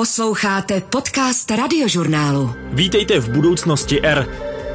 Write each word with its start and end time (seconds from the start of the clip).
Posloucháte 0.00 0.80
podcast 0.80 1.50
radiožurnálu. 1.50 2.54
Vítejte 2.72 3.20
v 3.20 3.28
budoucnosti 3.28 4.02
R. 4.02 4.28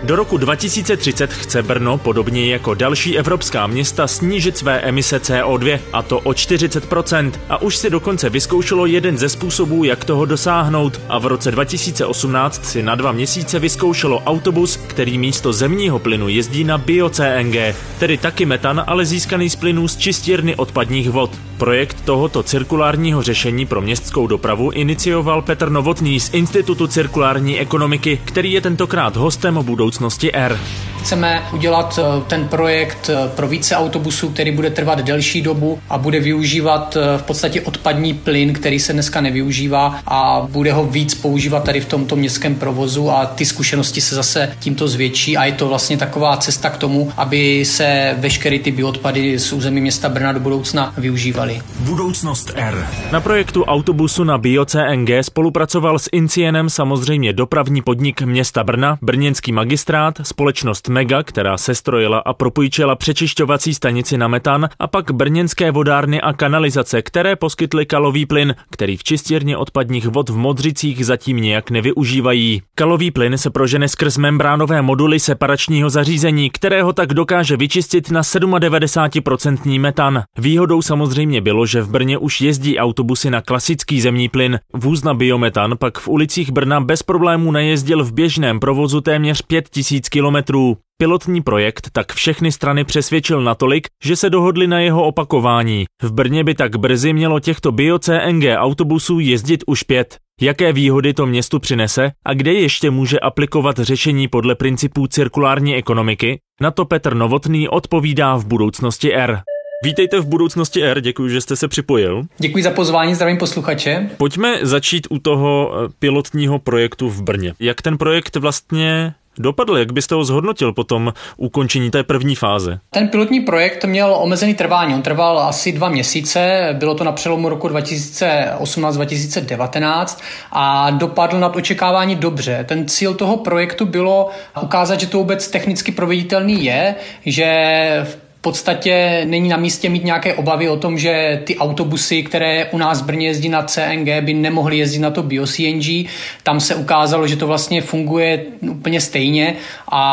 Do 0.04 0.16
roku 0.16 0.38
2030 0.38 1.33
chce 1.33 1.63
Brno, 1.63 1.98
podobně 1.98 2.51
jako 2.51 2.74
další 2.74 3.17
evropská 3.17 3.67
města, 3.67 4.07
snížit 4.07 4.57
své 4.57 4.79
emise 4.79 5.17
CO2, 5.17 5.79
a 5.93 6.01
to 6.01 6.19
o 6.19 6.31
40%. 6.31 7.31
A 7.49 7.61
už 7.61 7.77
si 7.77 7.89
dokonce 7.89 8.29
vyzkoušelo 8.29 8.85
jeden 8.85 9.17
ze 9.17 9.29
způsobů, 9.29 9.83
jak 9.83 10.05
toho 10.05 10.25
dosáhnout. 10.25 11.01
A 11.10 11.19
v 11.19 11.26
roce 11.26 11.51
2018 11.51 12.65
si 12.65 12.83
na 12.83 12.96
dva 12.96 13.12
měsíce 13.12 13.60
vyzkoušelo 13.60 14.19
autobus, 14.19 14.78
který 14.78 15.17
místo 15.17 15.53
zemního 15.53 15.99
plynu 15.99 16.30
jezdí 16.30 16.63
na 16.63 16.77
bio-CNG, 16.77 17.76
tedy 17.99 18.17
taky 18.17 18.45
metan, 18.45 18.84
ale 18.88 19.05
získaný 19.05 19.49
z 19.49 19.55
plynů 19.55 19.88
z 19.88 19.98
čistírny 19.98 20.55
odpadních 20.55 21.09
vod. 21.09 21.31
Projekt 21.58 22.02
tohoto 22.02 22.44
cirkulárního 22.44 23.23
řešení 23.23 23.66
pro 23.66 23.81
městskou 23.81 24.27
dopravu 24.27 24.72
inicioval 24.72 25.41
Petr 25.41 25.70
Novotný 25.70 26.20
z 26.20 26.34
Institutu 26.34 26.88
cirkulární 26.88 27.59
ekonomiky, 27.59 28.20
který 28.26 28.52
je 28.52 28.62
tentokrát 28.62 29.16
hostem 29.16 29.59
budoucnosti 29.62 30.34
R. 30.34 30.59
Chceme 31.05 31.44
udělat 31.54 32.00
eh, 32.02 32.22
ten 32.28 32.48
projekt 32.48 33.09
eh, 33.09 33.30
pro 33.36 33.48
více 33.48 33.76
autobusů, 33.76 34.30
který 34.30 34.52
bude 34.52 34.70
trvat 34.70 35.00
delší 35.00 35.41
dobu 35.41 35.80
a 35.90 35.98
bude 35.98 36.20
využívat 36.20 36.98
eh, 36.98 37.18
v 37.18 37.23
podstatě 37.23 37.62
odpadní 37.62 38.14
plyn, 38.14 38.53
který 38.53 38.80
se 38.80 38.94
dneska 38.94 39.22
nevyužívá 39.22 40.00
a 40.08 40.48
bude 40.52 40.73
ho 40.73 40.86
víc 40.86 41.16
používat 41.16 41.64
tady 41.64 41.81
v 41.81 41.86
tomto 41.86 42.16
městském 42.16 42.56
provozu 42.56 43.12
a 43.12 43.26
ty 43.26 43.45
zkušenosti 43.45 44.02
se 44.02 44.16
zase 44.16 44.56
tímto 44.59 44.88
zvětší 44.88 45.38
a 45.38 45.45
je 45.45 45.52
to 45.52 45.67
vlastně 45.67 45.98
taková 45.98 46.38
cesta 46.38 46.70
k 46.70 46.78
tomu, 46.78 47.12
aby 47.17 47.66
se 47.66 48.16
veškeré 48.17 48.59
ty 48.59 48.72
bioodpady 48.72 49.40
z 49.40 49.53
území 49.53 49.81
města 49.81 50.09
Brna 50.09 50.31
do 50.31 50.40
budoucna 50.40 50.94
využívaly. 50.98 51.45
Budoucnost 51.80 52.52
R. 52.55 52.88
Na 53.12 53.22
projektu 53.22 53.63
autobusu 53.63 54.23
na 54.23 54.38
bio-CNG 54.38 55.20
spolupracoval 55.20 55.99
s 55.99 56.09
Incienem 56.12 56.70
samozřejmě 56.70 57.34
dopravní 57.34 57.81
podnik 57.81 58.22
města 58.22 58.63
Brna, 58.63 58.98
brněnský 59.02 59.52
magistrát, 59.52 60.20
společnost 60.23 60.89
Mega, 60.89 61.23
která 61.23 61.58
se 61.58 61.75
strojila 61.75 62.17
a 62.20 62.33
propůjčila 62.33 62.95
přečišťovací 62.95 63.73
stanici 63.73 64.17
na 64.17 64.28
metan 64.28 64.70
a 64.80 64.88
pak 64.88 65.11
brněnské 65.11 65.72
vodárny 65.72 66.22
a 66.22 66.33
kanalizace, 66.33 67.02
které 67.02 67.36
poskytly 67.36 67.86
kalový 67.86 68.25
plyn, 68.25 68.55
který 68.72 68.98
v 68.98 69.03
čistírně 69.03 69.58
odpadních 69.58 70.08
vod 70.08 70.30
v 70.30 70.38
Modřicích 70.38 71.05
zatím 71.05 71.38
nějak 71.38 71.72
nevyužívají. 71.72 72.61
Kalový 72.75 73.11
plyn 73.11 73.38
se 73.38 73.50
prožene 73.50 73.88
skrz 73.88 74.17
membránové 74.17 74.81
moduly 74.81 75.20
separačního 75.20 75.89
zařízení, 75.89 76.50
kterého 76.50 76.94
tak 76.94 77.14
dokáže 77.14 77.58
vyčistit 77.58 78.11
na 78.11 78.22
97% 78.22 79.80
metan. 79.80 80.23
Výhodou 80.38 80.81
samozřejmě 80.81 81.34
bylo, 81.41 81.66
že 81.66 81.81
v 81.81 81.89
Brně 81.89 82.17
už 82.17 82.41
jezdí 82.41 82.78
autobusy 82.78 83.30
na 83.30 83.41
klasický 83.41 84.02
zemní 84.02 84.30
plyn. 84.30 84.59
Vůz 84.73 85.03
na 85.03 85.14
biometan 85.14 85.77
pak 85.80 85.97
v 85.97 86.08
ulicích 86.08 86.52
Brna 86.52 86.81
bez 86.81 87.03
problémů 87.03 87.52
najezdil 87.52 88.03
v 88.03 88.14
běžném 88.14 88.59
provozu 88.59 89.02
téměř 89.02 89.42
5000 89.42 90.09
kilometrů. 90.09 90.77
Pilotní 90.97 91.42
projekt 91.42 91.89
tak 91.92 92.14
všechny 92.14 92.52
strany 92.52 92.83
přesvědčil 92.83 93.42
natolik, 93.42 93.88
že 94.03 94.16
se 94.16 94.30
dohodli 94.30 94.67
na 94.67 94.80
jeho 94.80 95.03
opakování. 95.03 95.86
V 96.03 96.11
Brně 96.11 96.44
by 96.44 96.55
tak 96.55 96.75
brzy 96.75 97.14
mělo 97.14 97.39
těchto 97.39 97.72
bio-CNG 97.72 98.58
autobusů 98.58 99.20
jezdit 99.20 99.64
už 99.67 99.83
pět. 99.83 100.17
Jaké 100.42 100.73
výhody 100.73 101.14
to 101.14 101.25
městu 101.25 101.59
přinese 101.59 102.11
a 102.25 102.33
kde 102.33 102.53
ještě 102.53 102.92
může 102.92 103.20
aplikovat 103.20 103.80
řešení 103.80 104.27
podle 104.27 104.55
principů 104.55 105.08
cirkulární 105.08 105.75
ekonomiky? 105.75 106.39
Na 106.61 106.72
to 106.72 106.86
Petr 106.86 107.16
Novotný 107.16 107.70
odpovídá 107.70 108.36
v 108.36 108.45
budoucnosti 108.45 109.14
R. 109.14 109.42
Vítejte 109.86 110.19
v 110.19 110.25
budoucnosti 110.25 110.83
R, 110.83 111.02
děkuji, 111.02 111.30
že 111.30 111.41
jste 111.41 111.55
se 111.55 111.67
připojil. 111.67 112.23
Děkuji 112.38 112.64
za 112.64 112.72
pozvání, 112.72 113.16
zdravím 113.16 113.38
posluchače. 113.38 114.09
Pojďme 114.17 114.59
začít 114.61 115.08
u 115.09 115.19
toho 115.19 115.72
pilotního 116.00 116.59
projektu 116.59 117.09
v 117.09 117.22
Brně. 117.22 117.53
Jak 117.59 117.81
ten 117.81 117.97
projekt 117.97 118.36
vlastně 118.36 119.14
dopadl? 119.38 119.77
Jak 119.77 119.92
byste 119.92 120.16
ho 120.16 120.23
zhodnotil 120.23 120.73
po 120.73 120.83
tom 120.83 121.14
ukončení 121.38 121.92
té 121.92 122.03
první 122.03 122.36
fáze? 122.36 122.80
Ten 122.89 123.08
pilotní 123.08 123.42
projekt 123.42 123.86
měl 123.86 124.15
omezený 124.20 124.54
trvání. 124.54 124.93
On 124.93 125.02
trval 125.02 125.39
asi 125.39 125.71
dva 125.71 125.89
měsíce, 125.89 126.70
bylo 126.80 126.95
to 126.95 127.04
na 127.04 127.11
přelomu 127.11 127.49
roku 127.49 127.67
2018-2019 127.67 130.19
a 130.51 130.91
dopadl 130.91 131.39
nad 131.39 131.55
očekávání 131.55 132.15
dobře. 132.15 132.65
Ten 132.67 132.87
cíl 132.87 133.13
toho 133.13 133.37
projektu 133.37 133.85
bylo 133.85 134.29
ukázat, 134.61 134.99
že 134.99 135.07
to 135.07 135.17
vůbec 135.17 135.47
technicky 135.47 135.91
proveditelný 135.91 136.65
je, 136.65 136.95
že 137.25 137.45
v 138.03 138.24
podstatě 138.45 139.25
není 139.25 139.50
na 139.50 139.57
místě 139.57 139.89
mít 139.89 140.03
nějaké 140.03 140.33
obavy 140.33 140.69
o 140.69 140.78
tom, 140.78 140.97
že 140.97 141.41
ty 141.44 141.57
autobusy, 141.57 142.23
které 142.23 142.66
u 142.72 142.78
nás 142.78 143.01
v 143.01 143.06
Brně 143.06 143.28
jezdí 143.28 143.50
na 143.50 143.63
CNG, 143.63 144.22
by 144.22 144.33
nemohly 144.33 144.78
jezdit 144.78 145.00
na 145.00 145.09
to 145.09 145.23
bio-CNG. 145.23 146.06
Tam 146.44 146.59
se 146.59 146.75
ukázalo, 146.75 147.28
že 147.28 147.35
to 147.35 147.47
vlastně 147.47 147.81
funguje 147.81 148.45
úplně 148.61 149.01
stejně 149.01 149.55
a 149.91 150.03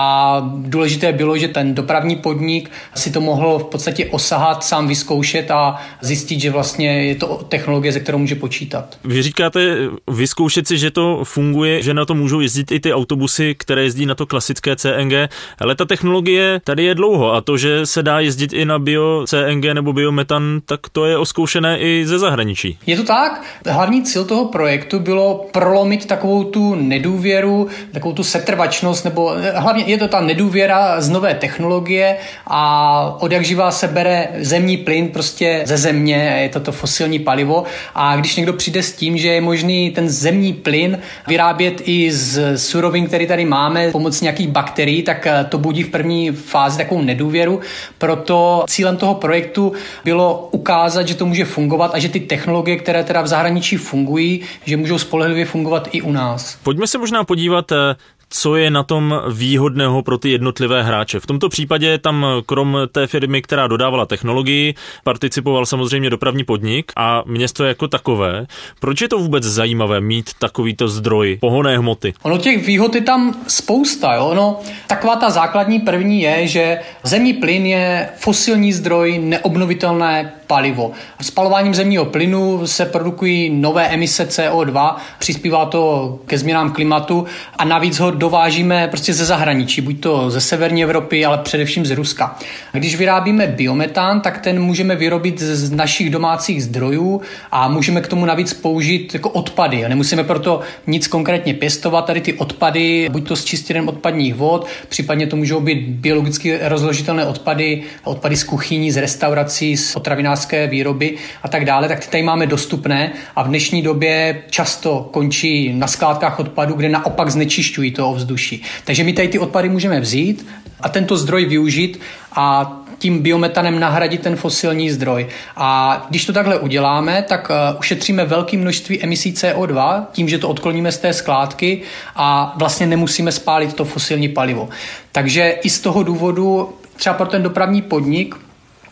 důležité 0.56 1.12
bylo, 1.12 1.36
že 1.38 1.48
ten 1.48 1.74
dopravní 1.74 2.16
podnik 2.16 2.70
si 2.94 3.12
to 3.12 3.20
mohl 3.20 3.58
v 3.58 3.64
podstatě 3.64 4.06
osahat, 4.06 4.64
sám 4.64 4.88
vyzkoušet 4.88 5.50
a 5.50 5.76
zjistit, 6.00 6.40
že 6.40 6.50
vlastně 6.50 7.04
je 7.04 7.14
to 7.14 7.44
technologie, 7.48 7.92
ze 7.92 8.00
kterou 8.00 8.18
může 8.18 8.34
počítat. 8.34 8.96
Vy 9.04 9.22
říkáte 9.22 9.60
vyzkoušet 10.08 10.68
si, 10.68 10.78
že 10.78 10.90
to 10.90 11.24
funguje, 11.24 11.82
že 11.82 11.94
na 11.94 12.04
to 12.04 12.14
můžou 12.14 12.40
jezdit 12.40 12.72
i 12.72 12.80
ty 12.80 12.92
autobusy, 12.92 13.54
které 13.58 13.82
jezdí 13.82 14.06
na 14.06 14.14
to 14.14 14.26
klasické 14.26 14.76
CNG, 14.76 15.28
ale 15.58 15.74
ta 15.76 15.84
technologie 15.84 16.60
tady 16.64 16.84
je 16.84 16.94
dlouho 16.94 17.34
a 17.34 17.40
to, 17.40 17.56
že 17.56 17.86
se 17.86 18.02
dá 18.02 18.21
jezdit 18.24 18.52
i 18.52 18.64
na 18.64 18.78
bio 18.78 19.24
CNG 19.26 19.64
nebo 19.72 19.92
biometan, 19.92 20.60
tak 20.66 20.80
to 20.92 21.06
je 21.06 21.18
oskoušené 21.18 21.78
i 21.78 22.06
ze 22.06 22.18
zahraničí. 22.18 22.78
Je 22.86 22.96
to 22.96 23.04
tak? 23.04 23.42
Hlavní 23.66 24.02
cíl 24.02 24.24
toho 24.24 24.44
projektu 24.44 24.98
bylo 24.98 25.46
prolomit 25.52 26.06
takovou 26.06 26.44
tu 26.44 26.74
nedůvěru, 26.74 27.68
takovou 27.92 28.14
tu 28.14 28.24
setrvačnost, 28.24 29.04
nebo 29.04 29.34
eh, 29.36 29.52
hlavně 29.56 29.84
je 29.86 29.98
to 29.98 30.08
ta 30.08 30.20
nedůvěra 30.20 31.00
z 31.00 31.08
nové 31.08 31.34
technologie 31.34 32.16
a 32.46 33.16
od 33.20 33.32
jak 33.32 33.44
živá 33.44 33.70
se 33.70 33.88
bere 33.88 34.28
zemní 34.38 34.76
plyn 34.76 35.08
prostě 35.08 35.62
ze 35.64 35.76
země, 35.76 36.38
je 36.42 36.48
to 36.48 36.60
to 36.60 36.72
fosilní 36.72 37.18
palivo 37.18 37.64
a 37.94 38.16
když 38.16 38.36
někdo 38.36 38.52
přijde 38.52 38.82
s 38.82 38.92
tím, 38.92 39.18
že 39.18 39.28
je 39.28 39.40
možný 39.40 39.90
ten 39.90 40.08
zemní 40.08 40.52
plyn 40.52 40.98
vyrábět 41.28 41.82
i 41.84 42.12
z 42.12 42.58
surovin, 42.58 43.06
který 43.06 43.26
tady 43.26 43.44
máme, 43.44 43.90
pomocí 43.90 44.24
nějakých 44.24 44.48
bakterií, 44.48 45.02
tak 45.02 45.26
eh, 45.26 45.46
to 45.48 45.58
budí 45.58 45.82
v 45.82 45.90
první 45.90 46.30
fázi 46.30 46.78
takovou 46.78 47.02
nedůvěru. 47.02 47.60
Pro 47.98 48.11
proto 48.16 48.64
cílem 48.68 48.96
toho 48.96 49.14
projektu 49.14 49.72
bylo 50.04 50.48
ukázat, 50.50 51.08
že 51.08 51.14
to 51.14 51.26
může 51.26 51.44
fungovat 51.44 51.90
a 51.94 51.98
že 51.98 52.08
ty 52.08 52.20
technologie, 52.20 52.76
které 52.76 53.04
teda 53.04 53.22
v 53.22 53.26
zahraničí 53.26 53.76
fungují, 53.76 54.40
že 54.64 54.76
můžou 54.76 54.98
spolehlivě 54.98 55.44
fungovat 55.44 55.88
i 55.92 56.02
u 56.02 56.12
nás. 56.12 56.58
Pojďme 56.62 56.86
se 56.86 56.98
možná 56.98 57.24
podívat 57.24 57.72
eh, 57.72 57.76
co 58.34 58.56
je 58.56 58.70
na 58.70 58.82
tom 58.82 59.14
výhodného 59.32 60.02
pro 60.02 60.18
ty 60.18 60.30
jednotlivé 60.30 60.82
hráče. 60.82 61.20
V 61.20 61.26
tomto 61.26 61.48
případě 61.48 61.98
tam 61.98 62.26
krom 62.46 62.76
té 62.92 63.06
firmy, 63.06 63.42
která 63.42 63.66
dodávala 63.66 64.06
technologii, 64.06 64.74
participoval 65.04 65.66
samozřejmě 65.66 66.10
dopravní 66.10 66.44
podnik 66.44 66.92
a 66.96 67.22
město 67.26 67.64
jako 67.64 67.88
takové. 67.88 68.46
Proč 68.80 69.00
je 69.00 69.08
to 69.08 69.18
vůbec 69.18 69.44
zajímavé 69.44 70.00
mít 70.00 70.30
takovýto 70.38 70.88
zdroj 70.88 71.38
pohonné 71.40 71.78
hmoty? 71.78 72.14
Ono 72.22 72.38
těch 72.38 72.66
výhod 72.66 72.94
je 72.94 73.00
tam 73.00 73.34
spousta. 73.48 74.14
Jo? 74.14 74.32
No, 74.34 74.60
taková 74.86 75.16
ta 75.16 75.30
základní 75.30 75.78
první 75.78 76.22
je, 76.22 76.46
že 76.46 76.78
zemní 77.02 77.32
plyn 77.32 77.66
je 77.66 78.08
fosilní 78.16 78.72
zdroj, 78.72 79.18
neobnovitelné 79.18 80.32
palivo. 80.46 80.92
Spalováním 81.20 81.74
zemního 81.74 82.04
plynu 82.04 82.66
se 82.66 82.86
produkují 82.86 83.50
nové 83.50 83.88
emise 83.88 84.28
CO2, 84.28 84.94
přispívá 85.18 85.66
to 85.66 86.18
ke 86.26 86.38
změnám 86.38 86.72
klimatu 86.72 87.26
a 87.58 87.64
navíc 87.64 87.98
ho 87.98 88.10
dovážíme 88.22 88.88
prostě 88.88 89.14
ze 89.14 89.24
zahraničí, 89.24 89.80
buď 89.80 90.00
to 90.00 90.30
ze 90.30 90.40
severní 90.40 90.82
Evropy, 90.82 91.24
ale 91.24 91.38
především 91.38 91.86
z 91.86 91.90
Ruska. 91.90 92.38
Když 92.72 92.96
vyrábíme 92.96 93.46
biometán, 93.46 94.20
tak 94.20 94.40
ten 94.40 94.62
můžeme 94.62 94.96
vyrobit 94.96 95.40
z 95.40 95.70
našich 95.70 96.10
domácích 96.10 96.64
zdrojů 96.64 97.20
a 97.50 97.68
můžeme 97.68 98.00
k 98.00 98.06
tomu 98.06 98.24
navíc 98.24 98.54
použít 98.54 99.14
jako 99.14 99.30
odpady. 99.30 99.88
Nemusíme 99.88 100.24
proto 100.24 100.60
nic 100.86 101.06
konkrétně 101.06 101.54
pěstovat. 101.54 102.06
Tady 102.06 102.20
ty 102.20 102.32
odpady, 102.32 103.08
buď 103.12 103.28
to 103.28 103.36
z 103.36 103.44
čistěnem 103.44 103.88
odpadních 103.88 104.34
vod, 104.34 104.66
případně 104.88 105.26
to 105.26 105.36
můžou 105.36 105.60
být 105.60 105.88
biologicky 105.88 106.58
rozložitelné 106.62 107.26
odpady, 107.26 107.82
odpady 108.04 108.36
z 108.36 108.44
kuchyní, 108.44 108.90
z 108.90 108.96
restaurací, 108.96 109.76
z 109.76 109.92
potravinářské 109.92 110.66
výroby 110.66 111.16
a 111.42 111.48
tak 111.48 111.64
dále, 111.64 111.88
tak 111.88 112.00
ty 112.00 112.06
tady 112.06 112.22
máme 112.22 112.46
dostupné 112.46 113.12
a 113.36 113.42
v 113.42 113.48
dnešní 113.48 113.82
době 113.82 114.42
často 114.50 115.08
končí 115.12 115.72
na 115.74 115.86
skládkách 115.86 116.38
odpadu, 116.38 116.74
kde 116.74 116.88
naopak 116.88 117.30
znečišťují 117.30 117.90
to 117.90 118.11
ovzduší. 118.12 118.62
Takže 118.84 119.04
my 119.04 119.12
tady 119.12 119.28
ty 119.28 119.38
odpady 119.38 119.68
můžeme 119.68 120.00
vzít 120.00 120.46
a 120.80 120.88
tento 120.88 121.16
zdroj 121.16 121.44
využít 121.44 122.00
a 122.32 122.78
tím 123.02 123.22
biometanem 123.22 123.80
nahradit 123.80 124.20
ten 124.20 124.36
fosilní 124.36 124.90
zdroj. 124.90 125.26
A 125.56 126.06
když 126.10 126.24
to 126.24 126.32
takhle 126.32 126.58
uděláme, 126.58 127.24
tak 127.28 127.50
uh, 127.50 127.78
ušetříme 127.78 128.24
velké 128.24 128.56
množství 128.56 129.02
emisí 129.02 129.32
CO2 129.32 130.06
tím, 130.12 130.28
že 130.28 130.38
to 130.38 130.48
odkloníme 130.48 130.92
z 130.92 130.98
té 130.98 131.12
skládky 131.12 131.82
a 132.16 132.54
vlastně 132.56 132.86
nemusíme 132.86 133.32
spálit 133.32 133.74
to 133.74 133.84
fosilní 133.84 134.28
palivo. 134.28 134.68
Takže 135.12 135.58
i 135.62 135.70
z 135.70 135.80
toho 135.80 136.02
důvodu 136.02 136.72
třeba 136.96 137.14
pro 137.14 137.26
ten 137.26 137.42
dopravní 137.42 137.82
podnik 137.82 138.34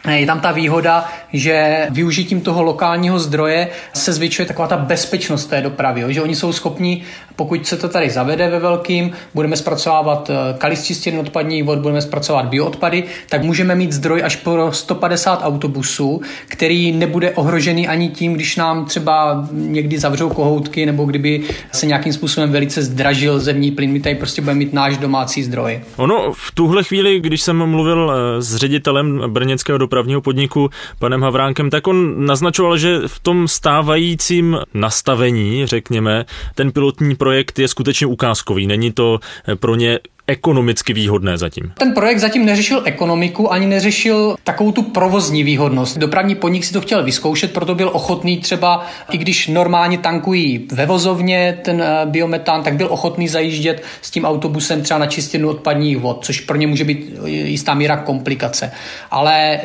je 0.08 0.26
tam 0.26 0.40
ta 0.40 0.52
výhoda, 0.52 1.04
že 1.32 1.86
využitím 1.90 2.40
toho 2.40 2.62
lokálního 2.62 3.18
zdroje 3.18 3.68
se 3.92 4.12
zvětšuje 4.12 4.46
taková 4.46 4.68
ta 4.68 4.76
bezpečnost 4.76 5.46
té 5.46 5.60
dopravy, 5.60 6.14
že 6.14 6.22
oni 6.22 6.36
jsou 6.36 6.52
schopni, 6.52 7.02
pokud 7.36 7.66
se 7.66 7.76
to 7.76 7.88
tady 7.88 8.10
zavede 8.10 8.48
ve 8.48 8.58
velkým, 8.58 9.12
budeme 9.34 9.56
zpracovávat 9.56 10.30
eh, 10.30 10.58
kalist 10.58 10.90
odpadní 11.20 11.62
vod, 11.62 11.78
budeme 11.78 12.02
zpracovat 12.02 12.46
bioodpady, 12.46 13.04
tak 13.28 13.42
můžeme 13.42 13.74
mít 13.74 13.92
zdroj 13.92 14.22
až 14.24 14.36
pro 14.36 14.72
150 14.72 15.40
autobusů, 15.42 16.20
který 16.48 16.92
nebude 16.92 17.30
ohrožený 17.30 17.88
ani 17.88 18.08
tím, 18.08 18.34
když 18.34 18.56
nám 18.56 18.84
třeba 18.84 19.48
někdy 19.52 19.98
zavřou 19.98 20.28
kohoutky 20.28 20.86
nebo 20.86 21.04
kdyby 21.04 21.42
se 21.72 21.86
nějakým 21.86 22.12
způsobem 22.12 22.52
velice 22.52 22.82
zdražil 22.82 23.40
zemní 23.40 23.70
plyn. 23.70 23.92
My 23.92 24.00
tady 24.00 24.14
prostě 24.14 24.42
budeme 24.42 24.58
mít 24.58 24.72
náš 24.72 24.96
domácí 24.96 25.42
zdroj. 25.42 25.80
Ono 25.96 26.32
v 26.32 26.52
tuhle 26.54 26.84
chvíli, 26.84 27.20
když 27.20 27.42
jsem 27.42 27.66
mluvil 27.66 28.12
eh, 28.12 28.42
s 28.42 28.56
ředitelem 28.56 29.22
brněnského 29.26 29.78
dopravního 29.90 30.20
podniku, 30.20 30.70
panem 30.98 31.22
Havránkem, 31.22 31.70
tak 31.70 31.86
on 31.86 32.26
naznačoval, 32.26 32.78
že 32.78 33.00
v 33.06 33.18
tom 33.18 33.48
stávajícím 33.48 34.58
nastavení, 34.74 35.66
řekněme, 35.66 36.24
ten 36.54 36.72
pilotní 36.72 37.16
projekt 37.16 37.58
je 37.58 37.68
skutečně 37.68 38.06
ukázkový. 38.06 38.66
Není 38.66 38.92
to 38.92 39.20
pro 39.60 39.74
ně 39.74 39.98
ekonomicky 40.30 40.92
výhodné 40.92 41.38
zatím? 41.38 41.72
Ten 41.78 41.92
projekt 41.92 42.18
zatím 42.18 42.44
neřešil 42.46 42.82
ekonomiku, 42.84 43.52
ani 43.52 43.66
neřešil 43.66 44.36
takovou 44.44 44.72
tu 44.72 44.82
provozní 44.82 45.44
výhodnost. 45.44 45.98
Dopravní 45.98 46.34
podnik 46.34 46.64
si 46.64 46.72
to 46.72 46.80
chtěl 46.80 47.04
vyzkoušet, 47.04 47.52
proto 47.52 47.74
byl 47.74 47.90
ochotný 47.92 48.38
třeba, 48.38 48.86
i 49.10 49.18
když 49.18 49.48
normálně 49.48 49.98
tankují 49.98 50.68
ve 50.72 50.86
vozovně 50.86 51.58
ten 51.64 51.82
eh, 51.82 52.06
biometán, 52.06 52.62
tak 52.62 52.74
byl 52.74 52.86
ochotný 52.90 53.28
zajíždět 53.28 53.82
s 54.02 54.10
tím 54.10 54.24
autobusem 54.24 54.82
třeba 54.82 54.98
na 54.98 55.06
čistinu 55.06 55.48
odpadních 55.48 55.98
vod, 55.98 56.24
což 56.24 56.40
pro 56.40 56.56
ně 56.56 56.66
může 56.66 56.84
být 56.84 57.14
jistá 57.26 57.74
míra 57.74 57.96
komplikace. 57.96 58.72
Ale 59.10 59.60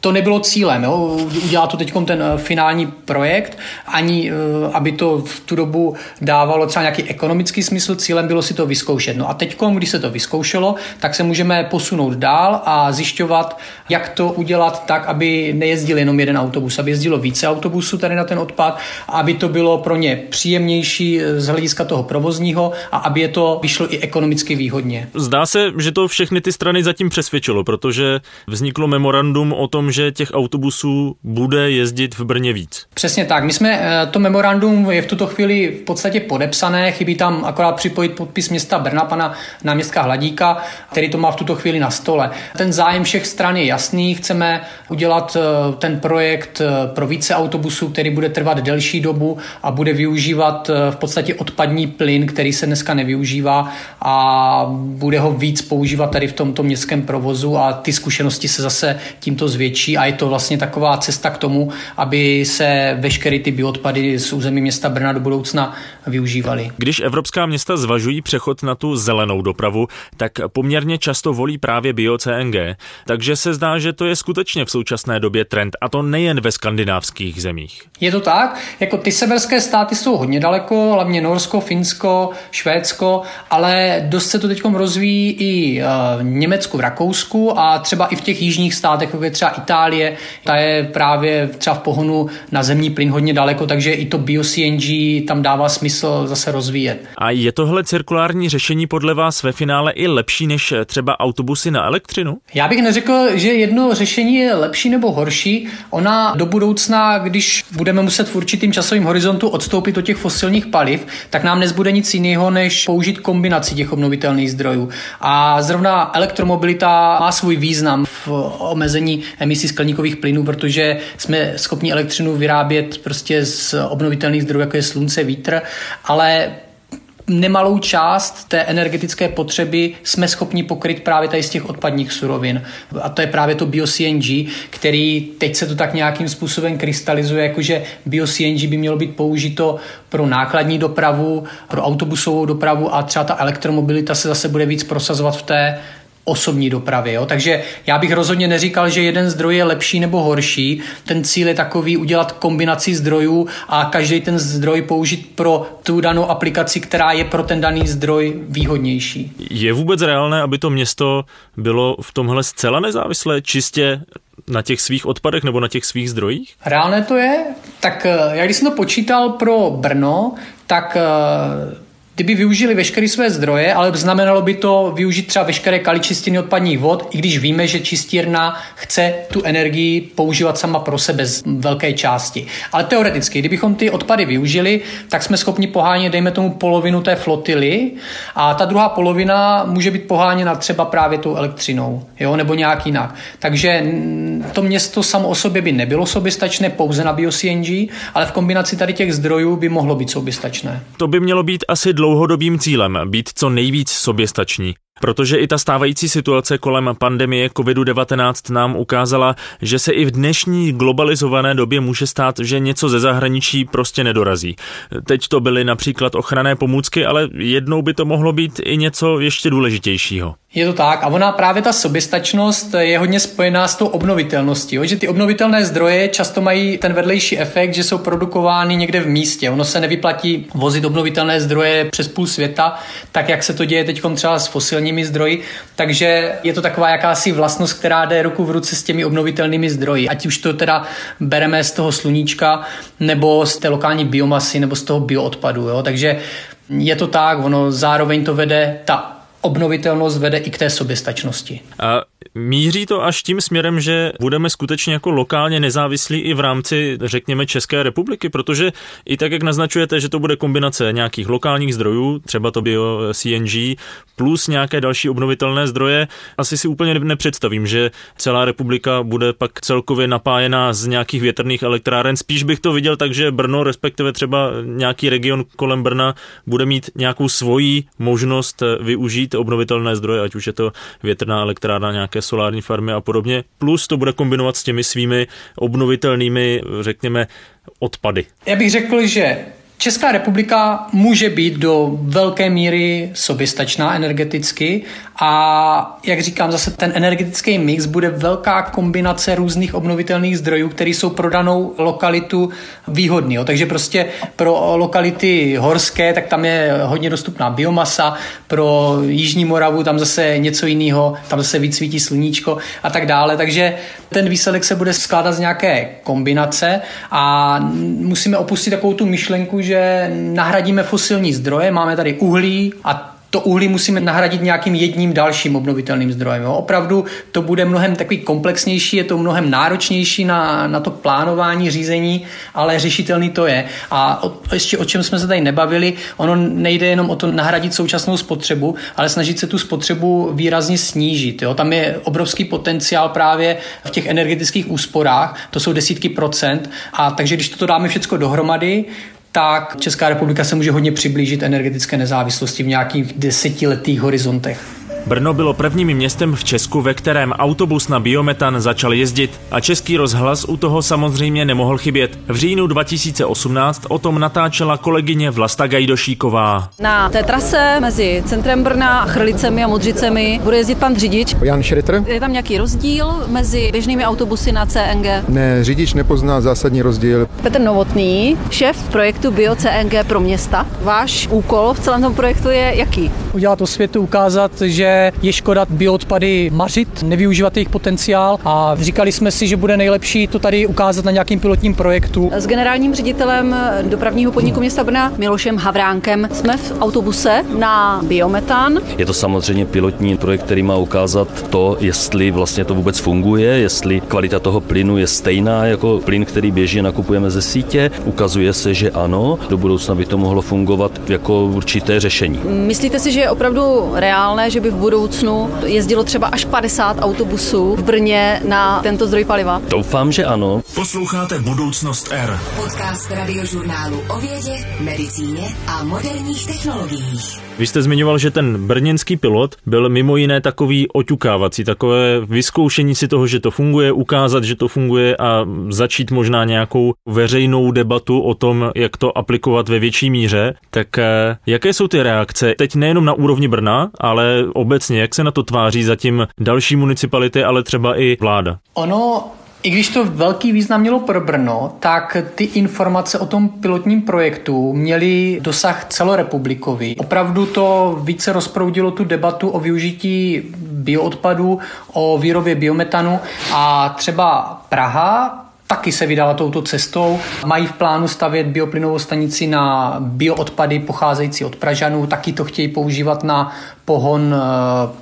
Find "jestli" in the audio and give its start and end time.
401.80-402.30, 403.58-404.00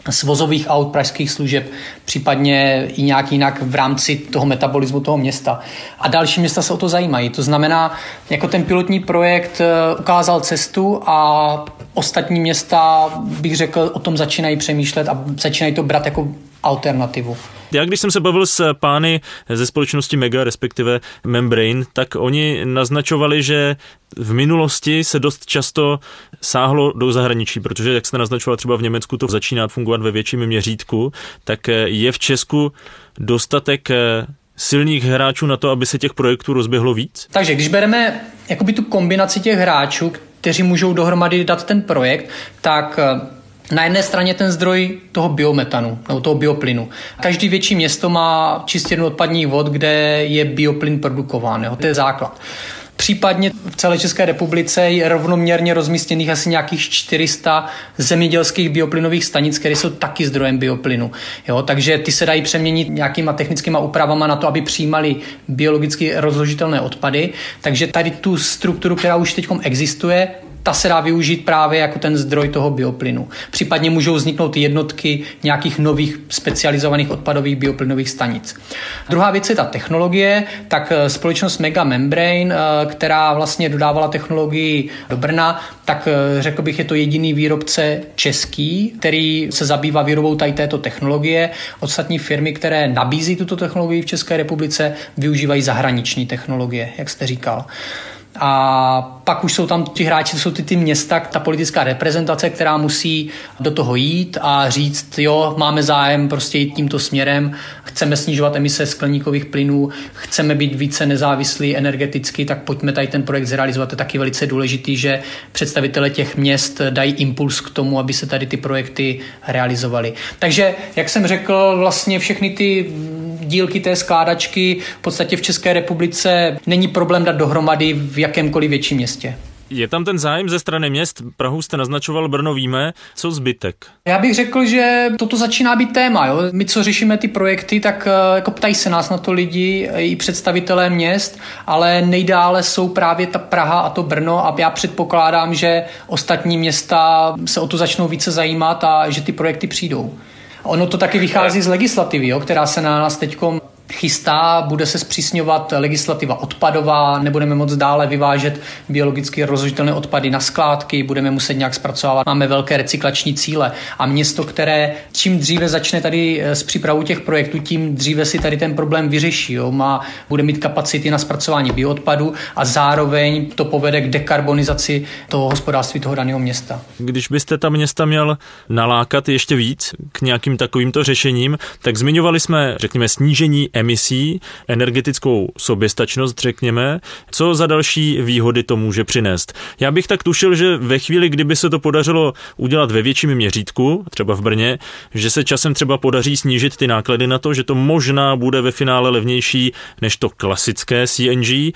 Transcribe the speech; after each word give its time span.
eh, 0.07 0.13
svozových 0.13 0.67
aut 0.69 0.93
pražských 0.93 1.31
služeb, 1.31 1.67
případně 2.05 2.89
i 2.89 3.03
nějak 3.03 3.33
jinak 3.33 3.63
v 3.63 3.75
rámci 3.75 4.17
toho 4.17 4.47
metabolismu 4.47 5.01
toho 5.01 5.17
města. 5.19 5.61
A 6.01 6.09
další 6.09 6.41
města 6.41 6.63
se 6.63 6.73
o 6.73 6.77
to 6.77 6.89
zajímají. 6.89 7.31
To 7.31 7.43
znamená, 7.43 7.95
jako 8.31 8.49
ten 8.49 8.65
pilotní 8.65 9.01
projekt 9.01 9.61
eh, 9.61 10.01
ukázal 10.01 10.41
cestu 10.41 11.03
a 11.07 11.65
ostatní 11.95 12.41
města, 12.41 13.11
bych 13.23 13.57
řekl, 13.57 13.91
o 13.95 13.99
tom 13.99 14.17
začínají 14.17 14.57
přemýšlet 14.57 15.09
a 15.09 15.25
začínají 15.39 15.75
to 15.75 15.83
brát 15.83 16.05
jako 16.05 16.29
alternativu. 16.67 17.37
Já 17.73 17.85
když 17.85 18.01
jsem 18.01 18.11
se 18.11 18.21
bavil 18.21 18.47
s 18.47 18.75
pány 18.75 19.21
ze 19.49 19.67
společnosti 19.67 20.17
Mega, 20.17 20.45
respektive 20.45 21.01
Membrane, 21.25 21.85
tak 21.93 22.15
oni 22.15 22.61
naznačovali, 22.65 23.43
že 23.43 23.77
v 24.17 24.33
minulosti 24.33 25.05
se 25.05 25.19
dost 25.19 25.47
často 25.47 26.01
sáhlo 26.43 26.93
do 26.93 27.13
zahraničí, 27.13 27.61
protože, 27.61 27.93
jak 27.93 28.07
jste 28.07 28.19
naznačoval, 28.19 28.57
třeba 28.57 28.77
v 28.77 28.83
Německu 28.83 29.17
to 29.17 29.27
začíná 29.27 29.69
fungovat 29.69 30.03
ve 30.03 30.11
větším 30.11 30.47
měřítku, 30.47 31.13
tak 31.45 31.69
je 31.85 32.13
v 32.13 32.19
Česku 32.19 32.73
dostatek 33.19 33.89
silných 34.57 35.05
hráčů 35.05 35.47
na 35.47 35.57
to, 35.57 35.71
aby 35.71 35.87
se 35.87 35.99
těch 35.99 36.15
projektů 36.15 36.53
rozběhlo 36.53 36.95
víc? 36.95 37.29
Takže 37.33 37.55
když 37.55 37.69
bereme 37.69 38.21
jakoby 38.49 38.73
tu 38.73 38.83
kombinaci 38.83 39.41
těch 39.41 39.59
hráčů, 39.59 40.13
kteří 40.41 40.63
můžou 40.63 40.93
dohromady 40.93 41.45
dát 41.45 41.65
ten 41.65 41.83
projekt, 41.83 42.31
tak 42.61 43.01
na 43.73 43.85
jedné 43.85 44.03
straně 44.03 44.35
ten 44.35 44.53
zdroj 44.53 44.99
toho 45.13 45.29
biometanu 45.29 45.99
nebo 46.09 46.21
toho 46.21 46.35
bioplynu. 46.35 46.89
Každý 47.21 47.49
větší 47.49 47.75
město 47.75 48.09
má 48.09 48.63
čistírnu 48.67 49.07
odpadních 49.07 49.47
vod, 49.47 49.67
kde 49.67 50.25
je 50.25 50.45
bioplyn 50.45 51.01
produkován. 51.01 51.65
Jo? 51.65 51.77
To 51.77 51.87
je 51.87 51.95
základ. 51.95 52.41
Případně 52.97 53.51
v 53.71 53.77
celé 53.77 53.99
České 53.99 54.25
republice 54.27 54.83
je 54.83 55.09
rovnoměrně 55.09 55.75
rozmístěných 55.75 56.31
asi 56.31 56.49
nějakých 56.49 56.81
400 56.81 57.67
zemědělských 57.99 58.69
bioplynových 58.69 59.25
stanic, 59.25 59.59
které 59.59 59.77
jsou 59.77 59.91
taky 59.91 60.27
zdrojem 60.27 60.59
bioplynu. 60.59 61.13
Jo, 61.49 61.63
takže 61.63 61.99
ty 61.99 62.13
se 62.13 62.27
dají 62.27 62.43
přeměnit 62.43 62.89
nějakýma 62.89 63.33
technickými 63.33 63.79
úpravama 63.81 64.27
na 64.27 64.37
to, 64.37 64.49
aby 64.49 64.63
přijímali 64.63 65.17
biologicky 65.49 66.13
rozložitelné 66.17 66.81
odpady. 66.81 67.33
Takže 67.61 67.87
tady 67.87 68.11
tu 68.11 68.37
strukturu, 68.37 68.97
která 68.97 69.17
už 69.17 69.33
teď 69.33 69.47
existuje, 69.63 70.29
ta 70.67 70.73
se 70.73 70.89
dá 70.89 71.01
využít 71.01 71.45
právě 71.45 71.81
jako 71.81 71.99
ten 71.99 72.17
zdroj 72.17 72.49
toho 72.49 72.71
bioplynu. 72.71 73.29
Případně 73.51 73.91
můžou 73.91 74.15
vzniknout 74.15 74.57
jednotky 74.57 75.23
nějakých 75.43 75.79
nových 75.79 76.21
specializovaných 76.29 77.11
odpadových 77.11 77.57
bioplynových 77.57 78.11
stanic. 78.11 78.55
Druhá 79.09 79.31
věc 79.31 79.51
je 79.51 79.57
ta 79.57 79.65
technologie, 79.65 80.45
tak 80.69 80.93
eh, 80.93 81.11
společnost 81.11 81.59
Mega 81.59 81.85
Membrane, 81.85 82.49
eh, 82.51 82.87
která 82.87 83.35
vlastně 83.35 83.69
dodávala 83.69 84.09
technologii 84.09 84.89
do 85.11 85.17
Brna, 85.17 85.61
tak 85.85 86.09
eh, 86.09 86.43
řekl 86.43 86.63
bych, 86.63 86.79
je 86.79 86.85
to 86.85 86.95
jediný 86.95 87.33
výrobce 87.33 88.01
český, 88.15 88.95
který 88.99 89.49
se 89.51 89.67
zabývá 89.67 90.03
výrobou 90.03 90.35
tady 90.35 90.53
této 90.53 90.79
technologie. 90.79 91.51
Ostatní 91.81 92.19
firmy, 92.19 92.53
které 92.53 92.89
nabízí 92.89 93.37
tuto 93.37 93.57
technologii 93.57 94.03
v 94.03 94.07
České 94.07 94.37
republice, 94.37 94.95
využívají 95.17 95.63
zahraniční 95.63 96.27
technologie, 96.27 96.89
jak 96.99 97.11
jste 97.11 97.27
říkal. 97.27 97.65
A 98.41 99.21
pak 99.25 99.45
už 99.45 99.53
jsou 99.53 99.67
tam 99.67 99.85
ti 99.85 100.05
hráči, 100.05 100.33
to 100.33 100.39
jsou 100.39 100.51
ty, 100.51 100.63
ty 100.63 100.77
města, 100.77 101.21
ta 101.21 101.41
politická 101.41 101.85
reprezentace, 101.85 102.51
která 102.51 102.77
musí 102.77 103.31
do 103.61 103.71
toho 103.71 103.95
jít 103.97 104.39
a 104.41 104.71
říct, 104.71 105.19
jo, 105.19 105.55
máme 105.59 105.83
zájem 105.83 106.29
prostě 106.29 106.59
jít 106.59 106.75
tímto 106.75 106.99
směrem, 106.99 107.53
chceme 107.85 108.17
snižovat 108.17 108.57
emise 108.57 108.87
skleníkových 108.87 109.45
plynů, 109.45 109.89
chceme 110.13 110.55
být 110.55 110.75
více 110.75 111.07
nezávislí 111.07 111.77
energeticky, 111.77 112.45
tak 112.45 112.63
pojďme 112.63 112.93
tady 112.93 113.07
ten 113.07 113.23
projekt 113.23 113.47
zrealizovat. 113.47 113.89
To 113.89 113.93
je 113.93 113.97
taky 113.97 114.19
velice 114.19 114.47
důležitý, 114.47 114.97
že 114.97 115.23
představitele 115.53 116.11
těch 116.11 116.37
měst 116.37 116.81
dají 116.91 117.13
impuls 117.13 117.61
k 117.61 117.71
tomu, 117.71 117.99
aby 117.99 118.13
se 118.13 118.27
tady 118.27 118.47
ty 118.47 118.57
projekty 118.57 119.21
realizovaly. 119.49 120.13
Takže, 120.39 120.75
jak 120.97 121.09
jsem 121.09 121.27
řekl, 121.27 121.75
vlastně 121.79 122.19
všechny 122.19 122.51
ty 122.51 122.93
dílky 123.41 123.81
té 123.81 123.97
skládačky 123.97 124.81
v 124.99 125.03
podstatě 125.03 125.37
v 125.37 125.43
České 125.43 125.73
republice 125.73 126.59
není 126.67 126.89
problém 126.89 127.25
dát 127.25 127.37
dohromady 127.37 127.93
v 127.93 128.19
jakémkoliv 128.19 128.71
větším 128.71 128.97
městě. 128.97 129.37
Je 129.71 129.89
tam 129.89 130.05
ten 130.05 130.19
zájem 130.19 130.49
ze 130.49 130.59
strany 130.59 130.91
měst? 130.91 131.23
Prahu 131.37 131.63
jste 131.63 131.77
naznačoval, 131.77 132.29
Brno 132.29 132.55
víme. 132.55 132.93
Co 133.15 133.31
zbytek? 133.31 133.87
Já 134.09 134.19
bych 134.19 134.35
řekl, 134.35 134.65
že 134.65 135.09
toto 135.19 135.37
začíná 135.37 135.77
být 135.77 135.93
téma. 135.93 136.27
Jo? 136.27 136.39
My, 136.53 136.65
co 136.65 136.83
řešíme 136.83 137.19
ty 137.19 137.29
projekty, 137.29 137.81
tak 137.81 138.09
eh, 138.11 138.37
jako 138.37 138.51
ptají 138.51 138.75
se 138.75 138.91
nás 138.91 139.11
na 139.11 139.19
to 139.19 139.33
lidi, 139.33 139.91
i 139.97 140.17
představitelé 140.17 140.91
měst, 140.91 141.39
ale 141.67 142.03
nejdále 142.03 142.63
jsou 142.63 142.89
právě 142.89 143.27
ta 143.27 143.39
Praha 143.39 143.81
a 143.81 143.91
to 143.91 144.03
Brno 144.03 144.47
a 144.47 144.55
já 144.59 144.71
předpokládám, 144.71 145.55
že 145.55 145.85
ostatní 146.07 146.59
města 146.59 147.35
se 147.45 147.61
o 147.61 147.67
to 147.67 147.77
začnou 147.77 148.09
více 148.09 148.31
zajímat 148.31 148.85
a 148.85 149.11
že 149.11 149.21
ty 149.21 149.33
projekty 149.33 149.67
přijdou. 149.67 150.15
Ono 150.67 150.87
to 150.87 150.99
taky 150.99 151.19
vychází 151.19 151.63
z 151.63 151.67
legislativy, 151.67 152.29
jo, 152.29 152.41
která 152.41 152.67
se 152.67 152.83
na 152.83 152.99
nás 152.99 153.17
teď 153.17 153.37
chystá, 153.93 154.63
bude 154.69 154.87
se 154.87 154.99
zpřísňovat 154.99 155.73
legislativa 155.77 156.41
odpadová, 156.43 157.19
nebudeme 157.19 157.55
moc 157.55 157.77
dále 157.77 158.07
vyvážet 158.07 158.61
biologicky 158.89 159.45
rozložitelné 159.45 159.95
odpady 159.95 160.31
na 160.31 160.41
skládky, 160.41 161.03
budeme 161.03 161.31
muset 161.31 161.55
nějak 161.55 161.75
zpracovávat. 161.75 162.27
Máme 162.27 162.47
velké 162.47 162.77
recyklační 162.77 163.35
cíle 163.35 163.73
a 163.99 164.07
město, 164.07 164.45
které 164.45 164.95
čím 165.13 165.39
dříve 165.39 165.69
začne 165.69 166.01
tady 166.01 166.43
eh, 166.43 166.55
s 166.55 166.63
přípravou 166.63 167.03
těch 167.03 167.21
projektů, 167.21 167.59
tím 167.59 167.95
dříve 167.95 168.25
si 168.25 168.39
tady 168.39 168.57
ten 168.57 168.75
problém 168.75 169.09
vyřeší. 169.09 169.53
Jo. 169.53 169.73
Má, 169.73 170.01
bude 170.29 170.43
mít 170.43 170.59
kapacity 170.59 171.11
na 171.11 171.19
zpracování 171.19 171.71
bioodpadu 171.71 172.35
a 172.57 172.65
zároveň 172.65 173.51
to 173.55 173.65
povede 173.65 174.01
k 174.01 174.11
dekarbonizaci 174.11 175.05
toho 175.29 175.51
hospodářství 175.51 176.01
toho 176.01 176.15
daného 176.15 176.39
města. 176.39 176.81
Když 176.99 177.29
byste 177.29 177.59
ta 177.59 177.69
města 177.69 178.05
měl 178.05 178.39
nalákat 178.69 179.29
ještě 179.29 179.57
víc 179.57 179.95
k 180.13 180.21
nějakým 180.21 180.57
takovýmto 180.57 181.05
řešením, 181.05 181.59
tak 181.83 181.97
zmiňovali 181.97 182.41
jsme, 182.41 182.75
řekněme, 182.79 183.09
snížení 183.09 183.69
emisí, 183.77 184.41
energetickou 184.69 185.53
soběstačnost, 185.59 186.41
řekněme. 186.41 187.01
Co 187.31 187.55
za 187.55 187.67
další 187.67 188.23
výhody 188.23 188.63
to 188.63 188.77
může 188.77 189.05
přinést? 189.05 189.53
Já 189.81 189.91
bych 189.91 190.07
tak 190.07 190.23
tušil, 190.23 190.55
že 190.55 190.77
ve 190.77 190.99
chvíli, 190.99 191.29
kdyby 191.29 191.57
se 191.57 191.71
to 191.71 191.79
podařilo 191.79 192.33
udělat 192.57 192.91
ve 192.91 193.03
větším 193.03 193.35
měřítku, 193.35 194.05
třeba 194.11 194.35
v 194.35 194.41
Brně, 194.41 194.79
že 195.15 195.31
se 195.31 195.45
časem 195.45 195.75
třeba 195.75 195.99
podaří 195.99 196.37
snížit 196.37 196.77
ty 196.77 196.87
náklady 196.87 197.27
na 197.27 197.39
to, 197.39 197.55
že 197.55 197.65
to 197.65 197.75
možná 197.75 198.37
bude 198.37 198.61
ve 198.61 198.71
finále 198.73 199.11
levnější 199.11 199.73
než 200.03 200.17
to 200.17 200.31
klasické 200.31 201.07
CNG 201.07 201.73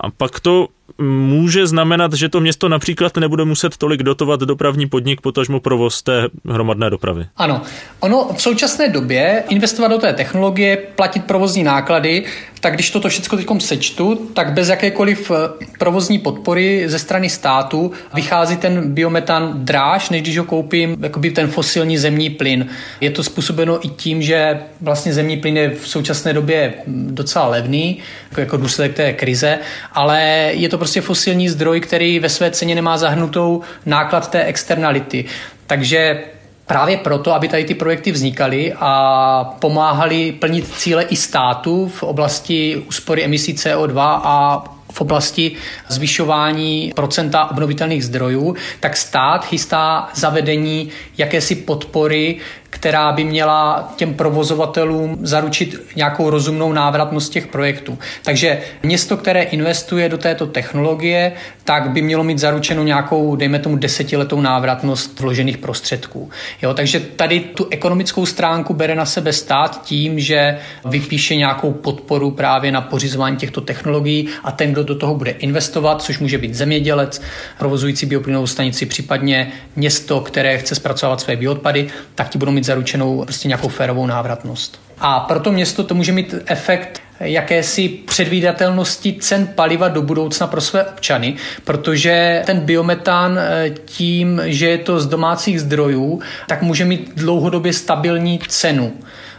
a 0.00 0.10
pak 0.16 0.40
to 0.40 0.68
může 0.98 1.66
znamenat, 1.66 2.12
že 2.12 2.28
to 2.28 2.40
město 2.40 2.68
například 2.68 3.16
nebude 3.16 3.44
muset 3.44 3.76
tolik 3.76 4.02
dotovat 4.02 4.40
dopravní 4.40 4.86
podnik, 4.86 5.20
potažmo 5.20 5.60
provoz 5.60 6.02
té 6.02 6.28
hromadné 6.48 6.90
dopravy. 6.90 7.26
Ano. 7.36 7.62
Ono 8.00 8.30
v 8.36 8.42
současné 8.42 8.88
době 8.88 9.44
investovat 9.48 9.88
do 9.88 9.98
té 9.98 10.12
technologie, 10.12 10.76
platit 10.76 11.24
provozní 11.24 11.62
náklady, 11.62 12.24
tak 12.64 12.74
když 12.74 12.90
toto 12.90 13.08
všechno 13.08 13.38
teď 13.38 13.46
sečtu, 13.58 14.30
tak 14.34 14.52
bez 14.52 14.68
jakékoliv 14.68 15.30
eh, 15.30 15.64
provozní 15.78 16.18
podpory 16.18 16.88
ze 16.88 16.98
strany 16.98 17.30
státu 17.30 17.92
vychází 18.14 18.56
ten 18.56 18.94
biometan 18.94 19.52
dráž, 19.64 20.10
než 20.10 20.22
když 20.22 20.38
ho 20.38 20.44
koupím 20.44 20.96
jakoby 21.00 21.30
ten 21.30 21.48
fosilní 21.48 21.98
zemní 21.98 22.30
plyn. 22.30 22.66
Je 23.00 23.10
to 23.10 23.22
způsobeno 23.22 23.86
i 23.86 23.88
tím, 23.88 24.22
že 24.22 24.60
vlastně 24.80 25.12
zemní 25.12 25.36
plyn 25.36 25.56
je 25.56 25.70
v 25.70 25.88
současné 25.88 26.32
době 26.32 26.74
docela 26.86 27.48
levný, 27.48 27.98
jako, 28.30 28.40
jako 28.40 28.56
důsledek 28.56 28.96
té 28.96 29.12
krize, 29.12 29.58
ale 29.92 30.50
je 30.54 30.68
to 30.68 30.78
prostě 30.78 31.00
fosilní 31.00 31.48
zdroj, 31.48 31.80
který 31.80 32.20
ve 32.20 32.28
své 32.28 32.50
ceně 32.50 32.74
nemá 32.74 32.98
zahrnutou 32.98 33.62
náklad 33.86 34.30
té 34.30 34.44
externality. 34.44 35.24
Takže 35.66 36.22
Právě 36.66 36.96
proto, 36.96 37.34
aby 37.34 37.48
tady 37.48 37.64
ty 37.64 37.74
projekty 37.74 38.12
vznikaly 38.12 38.74
a 38.80 39.56
pomáhali 39.58 40.32
plnit 40.32 40.68
cíle 40.76 41.02
i 41.02 41.16
státu 41.16 41.88
v 41.88 42.02
oblasti 42.02 42.84
úspory 42.88 43.24
emisí 43.24 43.54
CO2 43.54 44.00
a 44.24 44.64
v 44.92 45.00
oblasti 45.00 45.52
zvyšování 45.88 46.92
procenta 46.96 47.50
obnovitelných 47.50 48.04
zdrojů, 48.04 48.56
tak 48.80 48.96
stát 48.96 49.44
chystá 49.44 50.08
zavedení 50.14 50.88
jakési 51.18 51.54
podpory 51.54 52.36
která 52.74 53.12
by 53.12 53.24
měla 53.24 53.92
těm 53.96 54.14
provozovatelům 54.14 55.18
zaručit 55.22 55.80
nějakou 55.96 56.30
rozumnou 56.30 56.72
návratnost 56.72 57.32
těch 57.32 57.46
projektů. 57.46 57.98
Takže 58.24 58.60
město, 58.82 59.16
které 59.16 59.42
investuje 59.42 60.08
do 60.08 60.18
této 60.18 60.46
technologie, 60.46 61.32
tak 61.64 61.90
by 61.90 62.02
mělo 62.02 62.24
mít 62.24 62.38
zaručenou 62.38 62.84
nějakou, 62.84 63.36
dejme 63.36 63.58
tomu, 63.58 63.76
desetiletou 63.76 64.40
návratnost 64.40 65.20
vložených 65.20 65.58
prostředků. 65.58 66.30
Jo, 66.62 66.74
takže 66.74 67.00
tady 67.00 67.40
tu 67.40 67.66
ekonomickou 67.70 68.26
stránku 68.26 68.74
bere 68.74 68.94
na 68.94 69.06
sebe 69.06 69.32
stát 69.32 69.82
tím, 69.84 70.20
že 70.20 70.58
vypíše 70.84 71.36
nějakou 71.36 71.72
podporu 71.72 72.30
právě 72.30 72.72
na 72.72 72.80
pořizování 72.80 73.36
těchto 73.36 73.60
technologií 73.60 74.28
a 74.44 74.52
ten, 74.52 74.72
kdo 74.72 74.82
do 74.82 74.94
toho 74.94 75.14
bude 75.14 75.30
investovat, 75.30 76.02
což 76.02 76.18
může 76.18 76.38
být 76.38 76.54
zemědělec, 76.54 77.22
provozující 77.58 78.06
bioplynovou 78.06 78.46
stanici, 78.46 78.86
případně 78.86 79.52
město, 79.76 80.20
které 80.20 80.58
chce 80.58 80.74
zpracovat 80.74 81.20
své 81.20 81.36
bioodpady, 81.36 81.88
tak 82.14 82.28
ti 82.28 82.38
budou 82.38 82.52
mít 82.52 82.63
zaručenou 82.64 83.24
prostě 83.24 83.48
nějakou 83.48 83.68
férovou 83.68 84.06
návratnost. 84.06 84.80
A 84.98 85.20
proto 85.20 85.52
město 85.52 85.84
to 85.84 85.94
může 85.94 86.12
mít 86.12 86.34
efekt 86.46 87.00
jakési 87.20 87.88
předvídatelnosti 87.88 89.16
cen 89.20 89.46
paliva 89.46 89.88
do 89.88 90.02
budoucna 90.02 90.46
pro 90.46 90.60
své 90.60 90.84
občany, 90.84 91.34
protože 91.64 92.42
ten 92.46 92.60
biometan 92.60 93.38
eh, 93.38 93.70
tím, 93.84 94.42
že 94.44 94.68
je 94.68 94.78
to 94.78 95.00
z 95.00 95.06
domácích 95.06 95.60
zdrojů, 95.60 96.20
tak 96.48 96.62
může 96.62 96.84
mít 96.84 97.12
dlouhodobě 97.16 97.72
stabilní 97.72 98.40
cenu 98.48 98.92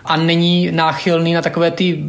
a 0.05 0.17
není 0.17 0.71
náchylný 0.71 1.33
na 1.33 1.41
takové 1.41 1.71
ty 1.71 2.03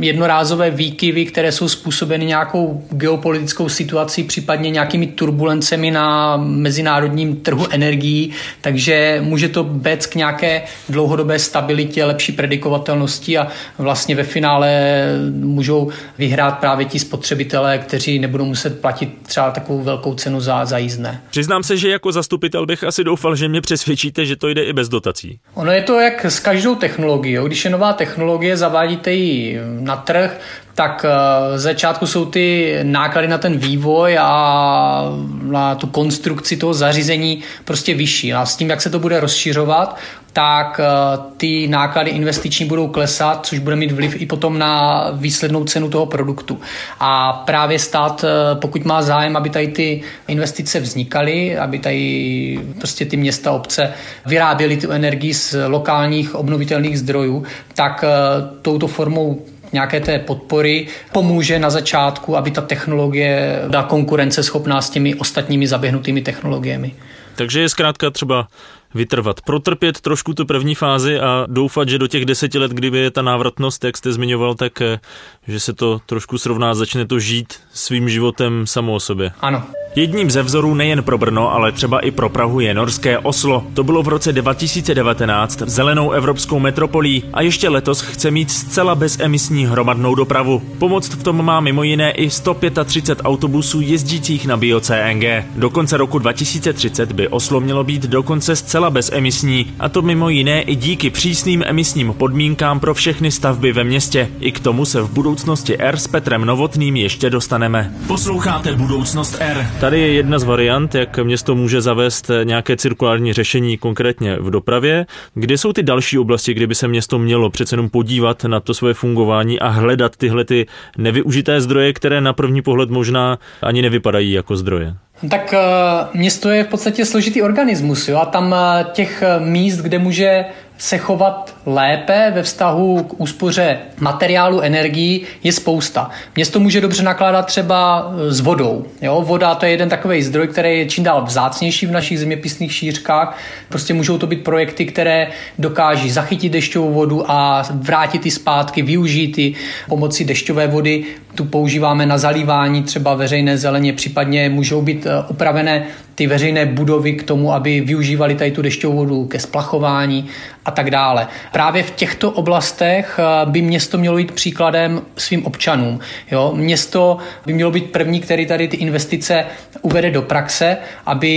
jednorázové 0.00 0.70
výkyvy, 0.70 1.26
které 1.26 1.52
jsou 1.52 1.68
způsobeny 1.68 2.24
nějakou 2.24 2.84
geopolitickou 2.90 3.68
situací, 3.68 4.24
případně 4.24 4.70
nějakými 4.70 5.06
turbulencemi 5.06 5.90
na 5.90 6.36
mezinárodním 6.36 7.36
trhu 7.36 7.66
energií, 7.70 8.32
takže 8.60 9.18
může 9.24 9.48
to 9.48 9.64
bec 9.64 10.06
k 10.06 10.14
nějaké 10.14 10.62
dlouhodobé 10.88 11.38
stabilitě, 11.38 12.04
lepší 12.04 12.32
predikovatelnosti 12.32 13.38
a 13.38 13.48
vlastně 13.78 14.14
ve 14.14 14.24
finále 14.24 15.02
můžou 15.30 15.90
vyhrát 16.18 16.58
právě 16.58 16.86
ti 16.86 16.98
spotřebitelé, 16.98 17.78
kteří 17.78 18.18
nebudou 18.18 18.44
muset 18.44 18.80
platit 18.80 19.08
třeba 19.22 19.50
takovou 19.50 19.82
velkou 19.82 20.14
cenu 20.14 20.40
za, 20.40 20.64
za 20.64 20.78
jízdné. 20.78 21.20
Přiznám 21.30 21.62
se, 21.62 21.76
že 21.76 21.90
jako 21.90 22.12
zastupitel 22.12 22.66
bych 22.66 22.84
asi 22.84 23.04
doufal, 23.04 23.36
že 23.36 23.48
mě 23.48 23.60
přesvědčíte, 23.60 24.26
že 24.26 24.36
to 24.36 24.48
jde 24.48 24.64
i 24.64 24.72
bez 24.72 24.88
dotací. 24.88 25.38
Ono 25.54 25.72
je 25.72 25.82
to 25.82 26.00
jak 26.00 26.24
s 26.24 26.40
každou 26.40 26.74
technologií. 26.74 27.31
Když 27.46 27.64
je 27.64 27.70
nová 27.70 27.92
technologie, 27.92 28.56
zavádíte 28.56 29.12
ji 29.12 29.60
na 29.80 29.96
trh, 29.96 30.40
tak 30.74 31.02
v 31.02 31.54
eh, 31.54 31.58
začátku 31.58 32.06
jsou 32.06 32.24
ty 32.24 32.78
náklady 32.82 33.28
na 33.28 33.38
ten 33.38 33.58
vývoj 33.58 34.18
a 34.20 35.04
na 35.42 35.74
tu 35.74 35.86
konstrukci 35.86 36.56
toho 36.56 36.74
zařízení 36.74 37.42
prostě 37.64 37.94
vyšší. 37.94 38.34
A 38.34 38.46
s 38.46 38.56
tím, 38.56 38.70
jak 38.70 38.82
se 38.82 38.90
to 38.90 38.98
bude 38.98 39.20
rozšiřovat, 39.20 39.96
tak 40.32 40.80
eh, 40.80 41.18
ty 41.36 41.68
náklady 41.68 42.10
investiční 42.10 42.66
budou 42.66 42.88
klesat, 42.88 43.46
což 43.46 43.58
bude 43.58 43.76
mít 43.76 43.92
vliv 43.92 44.20
i 44.20 44.26
potom 44.26 44.58
na 44.58 45.04
výslednou 45.12 45.64
cenu 45.64 45.90
toho 45.90 46.06
produktu. 46.06 46.60
A 47.00 47.32
právě 47.32 47.78
stát, 47.78 48.24
eh, 48.24 48.54
pokud 48.54 48.84
má 48.84 49.02
zájem, 49.02 49.36
aby 49.36 49.50
tady 49.50 49.68
ty 49.68 50.02
investice 50.28 50.80
vznikaly, 50.80 51.58
aby 51.58 51.78
tady 51.78 52.60
prostě 52.78 53.04
ty 53.04 53.16
města, 53.16 53.52
obce 53.52 53.92
vyráběly 54.26 54.76
tu 54.76 54.90
energii 54.90 55.34
z 55.34 55.56
lokálních 55.68 56.34
obnovitelných 56.34 56.98
zdrojů, 56.98 57.44
tak 57.74 58.04
touto 58.62 58.86
formou 58.86 59.42
nějaké 59.72 60.00
té 60.00 60.18
podpory 60.18 60.86
pomůže 61.12 61.58
na 61.58 61.70
začátku, 61.70 62.36
aby 62.36 62.50
ta 62.50 62.60
technologie 62.60 63.62
byla 63.68 63.82
konkurenceschopná 63.82 64.82
s 64.82 64.90
těmi 64.90 65.14
ostatními 65.14 65.66
zaběhnutými 65.66 66.22
technologiemi. 66.22 66.94
Takže 67.36 67.60
je 67.60 67.68
zkrátka 67.68 68.10
třeba 68.10 68.48
vytrvat, 68.94 69.40
protrpět 69.40 70.00
trošku 70.00 70.34
tu 70.34 70.46
první 70.46 70.74
fázi 70.74 71.20
a 71.20 71.46
doufat, 71.50 71.88
že 71.88 71.98
do 71.98 72.06
těch 72.06 72.24
deseti 72.24 72.58
let, 72.58 72.70
kdyby 72.70 72.98
je 72.98 73.10
ta 73.10 73.22
návratnost, 73.22 73.84
jak 73.84 73.96
jste 73.96 74.12
zmiňoval, 74.12 74.54
tak 74.54 74.80
eh, 74.80 75.00
že 75.48 75.60
se 75.60 75.72
to 75.72 76.00
trošku 76.06 76.38
srovná, 76.38 76.74
začne 76.74 77.06
to 77.06 77.18
žít 77.18 77.54
svým 77.72 78.08
životem 78.08 78.66
samo 78.66 78.94
o 78.94 79.00
sobě. 79.00 79.32
Ano. 79.40 79.81
Jedním 79.96 80.30
ze 80.30 80.42
vzorů 80.42 80.74
nejen 80.74 81.02
pro 81.02 81.18
Brno, 81.18 81.54
ale 81.54 81.72
třeba 81.72 82.00
i 82.00 82.10
pro 82.10 82.28
Prahu 82.28 82.60
je 82.60 82.74
norské 82.74 83.18
Oslo. 83.18 83.64
To 83.74 83.84
bylo 83.84 84.02
v 84.02 84.08
roce 84.08 84.32
2019 84.32 85.62
zelenou 85.66 86.10
evropskou 86.10 86.58
metropolí 86.58 87.24
a 87.32 87.42
ještě 87.42 87.68
letos 87.68 88.00
chce 88.00 88.30
mít 88.30 88.50
zcela 88.50 88.94
bezemisní 88.94 89.66
hromadnou 89.66 90.14
dopravu. 90.14 90.62
Pomoc 90.78 91.08
v 91.08 91.22
tom 91.22 91.44
má 91.44 91.60
mimo 91.60 91.82
jiné 91.82 92.10
i 92.10 92.30
135 92.30 93.24
autobusů 93.24 93.80
jezdících 93.80 94.46
na 94.46 94.56
bio-CNG. 94.56 95.44
Do 95.56 95.70
konce 95.70 95.96
roku 95.96 96.18
2030 96.18 97.12
by 97.12 97.28
Oslo 97.28 97.60
mělo 97.60 97.84
být 97.84 98.02
dokonce 98.02 98.56
zcela 98.56 98.90
bezemisní, 98.90 99.72
a 99.78 99.88
to 99.88 100.02
mimo 100.02 100.28
jiné 100.28 100.62
i 100.62 100.74
díky 100.74 101.10
přísným 101.10 101.64
emisním 101.66 102.12
podmínkám 102.12 102.80
pro 102.80 102.94
všechny 102.94 103.30
stavby 103.30 103.72
ve 103.72 103.84
městě. 103.84 104.30
I 104.40 104.52
k 104.52 104.60
tomu 104.60 104.84
se 104.84 105.00
v 105.00 105.10
budoucnosti 105.10 105.78
R 105.78 105.96
s 105.96 106.06
Petrem 106.06 106.44
Novotným 106.44 106.96
ještě 106.96 107.30
dostaneme. 107.30 107.94
Posloucháte 108.06 108.74
Budoucnost 108.74 109.36
R. 109.40 109.70
Tady 109.82 110.00
je 110.00 110.12
jedna 110.12 110.38
z 110.38 110.44
variant, 110.44 110.94
jak 110.94 111.18
město 111.18 111.54
může 111.54 111.80
zavést 111.80 112.30
nějaké 112.44 112.76
cirkulární 112.76 113.32
řešení 113.32 113.78
konkrétně 113.78 114.36
v 114.36 114.50
dopravě. 114.50 115.06
Kde 115.34 115.58
jsou 115.58 115.72
ty 115.72 115.82
další 115.82 116.18
oblasti, 116.18 116.54
kde 116.54 116.66
by 116.66 116.74
se 116.74 116.88
město 116.88 117.18
mělo 117.18 117.50
přece 117.50 117.74
jenom 117.74 117.88
podívat 117.88 118.44
na 118.44 118.60
to 118.60 118.74
svoje 118.74 118.94
fungování 118.94 119.60
a 119.60 119.68
hledat 119.68 120.16
tyhle 120.16 120.44
ty 120.44 120.66
nevyužité 120.98 121.60
zdroje, 121.60 121.92
které 121.92 122.20
na 122.20 122.32
první 122.32 122.62
pohled 122.62 122.90
možná 122.90 123.38
ani 123.62 123.82
nevypadají 123.82 124.32
jako 124.32 124.56
zdroje? 124.56 124.94
Tak 125.30 125.54
město 126.14 126.50
je 126.50 126.64
v 126.64 126.68
podstatě 126.68 127.04
složitý 127.04 127.42
organismus 127.42 128.08
jo? 128.08 128.18
a 128.18 128.24
tam 128.24 128.54
těch 128.92 129.22
míst, 129.38 129.76
kde 129.78 129.98
může 129.98 130.44
se 130.82 130.98
chovat 130.98 131.56
lépe 131.66 132.32
ve 132.34 132.42
vztahu 132.42 133.02
k 133.02 133.20
úspoře 133.20 133.78
materiálu, 134.00 134.60
energií 134.60 135.22
je 135.42 135.52
spousta. 135.52 136.10
Město 136.36 136.60
může 136.60 136.80
dobře 136.80 137.02
nakládat 137.02 137.46
třeba 137.46 138.10
e, 138.28 138.32
s 138.32 138.40
vodou. 138.40 138.86
Jo? 139.02 139.22
Voda 139.26 139.54
to 139.54 139.66
je 139.66 139.70
jeden 139.70 139.88
takový 139.88 140.22
zdroj, 140.22 140.48
který 140.48 140.78
je 140.78 140.86
čím 140.86 141.04
dál 141.04 141.24
vzácnější 141.24 141.86
v 141.86 141.90
našich 141.90 142.18
zeměpisných 142.18 142.72
šířkách. 142.72 143.38
Prostě 143.68 143.94
můžou 143.94 144.18
to 144.18 144.26
být 144.26 144.44
projekty, 144.44 144.86
které 144.86 145.28
dokáží 145.58 146.10
zachytit 146.10 146.52
dešťovou 146.52 146.92
vodu 146.92 147.30
a 147.30 147.62
vrátit 147.72 148.24
ji 148.24 148.30
zpátky, 148.30 148.82
využít 148.82 149.38
ji 149.38 149.54
pomocí 149.88 150.24
dešťové 150.24 150.66
vody. 150.66 151.04
Tu 151.34 151.44
používáme 151.44 152.06
na 152.06 152.18
zalívání 152.18 152.82
třeba 152.82 153.14
veřejné 153.14 153.58
zeleně, 153.58 153.92
případně 153.92 154.48
můžou 154.48 154.82
být 154.82 155.06
e, 155.06 155.10
upravené 155.28 155.86
ty 156.14 156.26
veřejné 156.26 156.66
budovy 156.66 157.12
k 157.12 157.22
tomu, 157.22 157.52
aby 157.52 157.80
využívali 157.80 158.34
tady 158.34 158.50
tu 158.50 158.62
dešťovou 158.62 158.96
vodu 158.96 159.26
ke 159.26 159.38
splachování 159.38 160.28
a 160.64 160.70
tak 160.70 160.90
dále. 160.90 161.26
Právě 161.52 161.82
v 161.82 161.90
těchto 161.90 162.30
oblastech 162.30 163.18
eh, 163.18 163.50
by 163.50 163.62
město 163.62 163.98
mělo 163.98 164.16
být 164.16 164.32
příkladem 164.32 165.02
svým 165.16 165.46
občanům. 165.46 166.00
Jo? 166.30 166.52
Město 166.56 167.18
by 167.46 167.52
mělo 167.52 167.70
být 167.70 167.92
první, 167.92 168.20
který 168.20 168.46
tady 168.46 168.68
ty 168.68 168.76
investice 168.76 169.44
uvede 169.82 170.10
do 170.10 170.22
praxe, 170.22 170.76
aby 171.06 171.32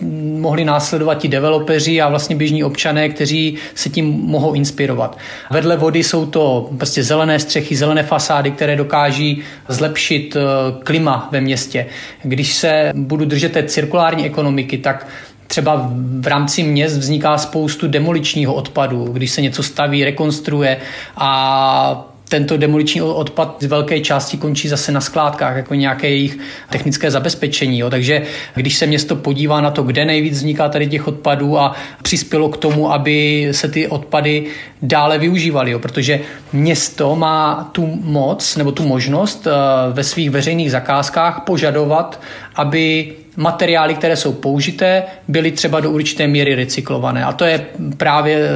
mm, 0.00 0.40
mohli 0.40 0.64
následovat 0.64 1.14
ti 1.14 1.28
developeři 1.28 2.00
a 2.00 2.08
vlastně 2.08 2.36
běžní 2.36 2.64
občané, 2.64 3.08
kteří 3.08 3.56
se 3.74 3.88
tím 3.88 4.06
mohou 4.06 4.52
inspirovat. 4.52 5.18
Vedle 5.50 5.76
vody 5.76 6.04
jsou 6.04 6.26
to 6.26 6.70
prostě 6.78 7.02
zelené 7.02 7.38
střechy, 7.38 7.76
zelené 7.76 8.02
fasády, 8.02 8.50
které 8.50 8.76
dokáží 8.76 9.42
zlepšit 9.68 10.36
eh, 10.36 10.40
klima 10.84 11.28
ve 11.32 11.40
městě. 11.40 11.86
Když 12.22 12.54
se 12.54 12.92
budu 12.94 13.24
držet 13.24 13.52
té 13.52 13.62
cirkulární 13.92 14.24
ekonomiky, 14.24 14.78
tak 14.78 15.06
třeba 15.46 15.90
v 16.20 16.26
rámci 16.26 16.62
měst 16.62 16.96
vzniká 16.96 17.38
spoustu 17.38 17.88
demoličního 17.88 18.54
odpadu, 18.54 19.04
když 19.04 19.30
se 19.30 19.40
něco 19.40 19.62
staví, 19.62 20.04
rekonstruuje 20.04 20.76
a 21.16 22.08
tento 22.28 22.56
demoliční 22.56 23.02
odpad 23.02 23.56
z 23.60 23.66
velké 23.66 24.00
části 24.00 24.36
končí 24.36 24.68
zase 24.68 24.92
na 24.92 25.00
skládkách, 25.00 25.56
jako 25.56 25.74
nějaké 25.74 26.08
jejich 26.08 26.38
technické 26.70 27.10
zabezpečení. 27.10 27.78
Jo. 27.78 27.90
Takže 27.90 28.22
když 28.54 28.76
se 28.76 28.86
město 28.86 29.16
podívá 29.16 29.60
na 29.60 29.70
to, 29.70 29.82
kde 29.82 30.04
nejvíc 30.04 30.34
vzniká 30.34 30.68
tady 30.68 30.86
těch 30.86 31.08
odpadů 31.08 31.58
a 31.58 31.76
přispělo 32.02 32.48
k 32.48 32.56
tomu, 32.56 32.92
aby 32.92 33.48
se 33.52 33.68
ty 33.68 33.88
odpady 33.88 34.46
dále 34.82 35.18
využívaly, 35.18 35.70
jo. 35.70 35.78
protože 35.78 36.20
město 36.52 37.16
má 37.16 37.68
tu 37.72 37.86
moc 38.02 38.56
nebo 38.56 38.72
tu 38.72 38.82
možnost 38.82 39.46
eh, 39.46 39.52
ve 39.92 40.04
svých 40.04 40.30
veřejných 40.30 40.70
zakázkách 40.70 41.44
požadovat, 41.44 42.20
aby 42.54 43.12
materiály, 43.36 43.94
které 43.94 44.16
jsou 44.16 44.32
použité, 44.32 45.02
byly 45.28 45.52
třeba 45.52 45.80
do 45.80 45.90
určité 45.90 46.26
míry 46.26 46.54
recyklované. 46.54 47.24
A 47.24 47.32
to 47.32 47.44
je 47.44 47.66
právě 47.96 48.36
e, 48.36 48.48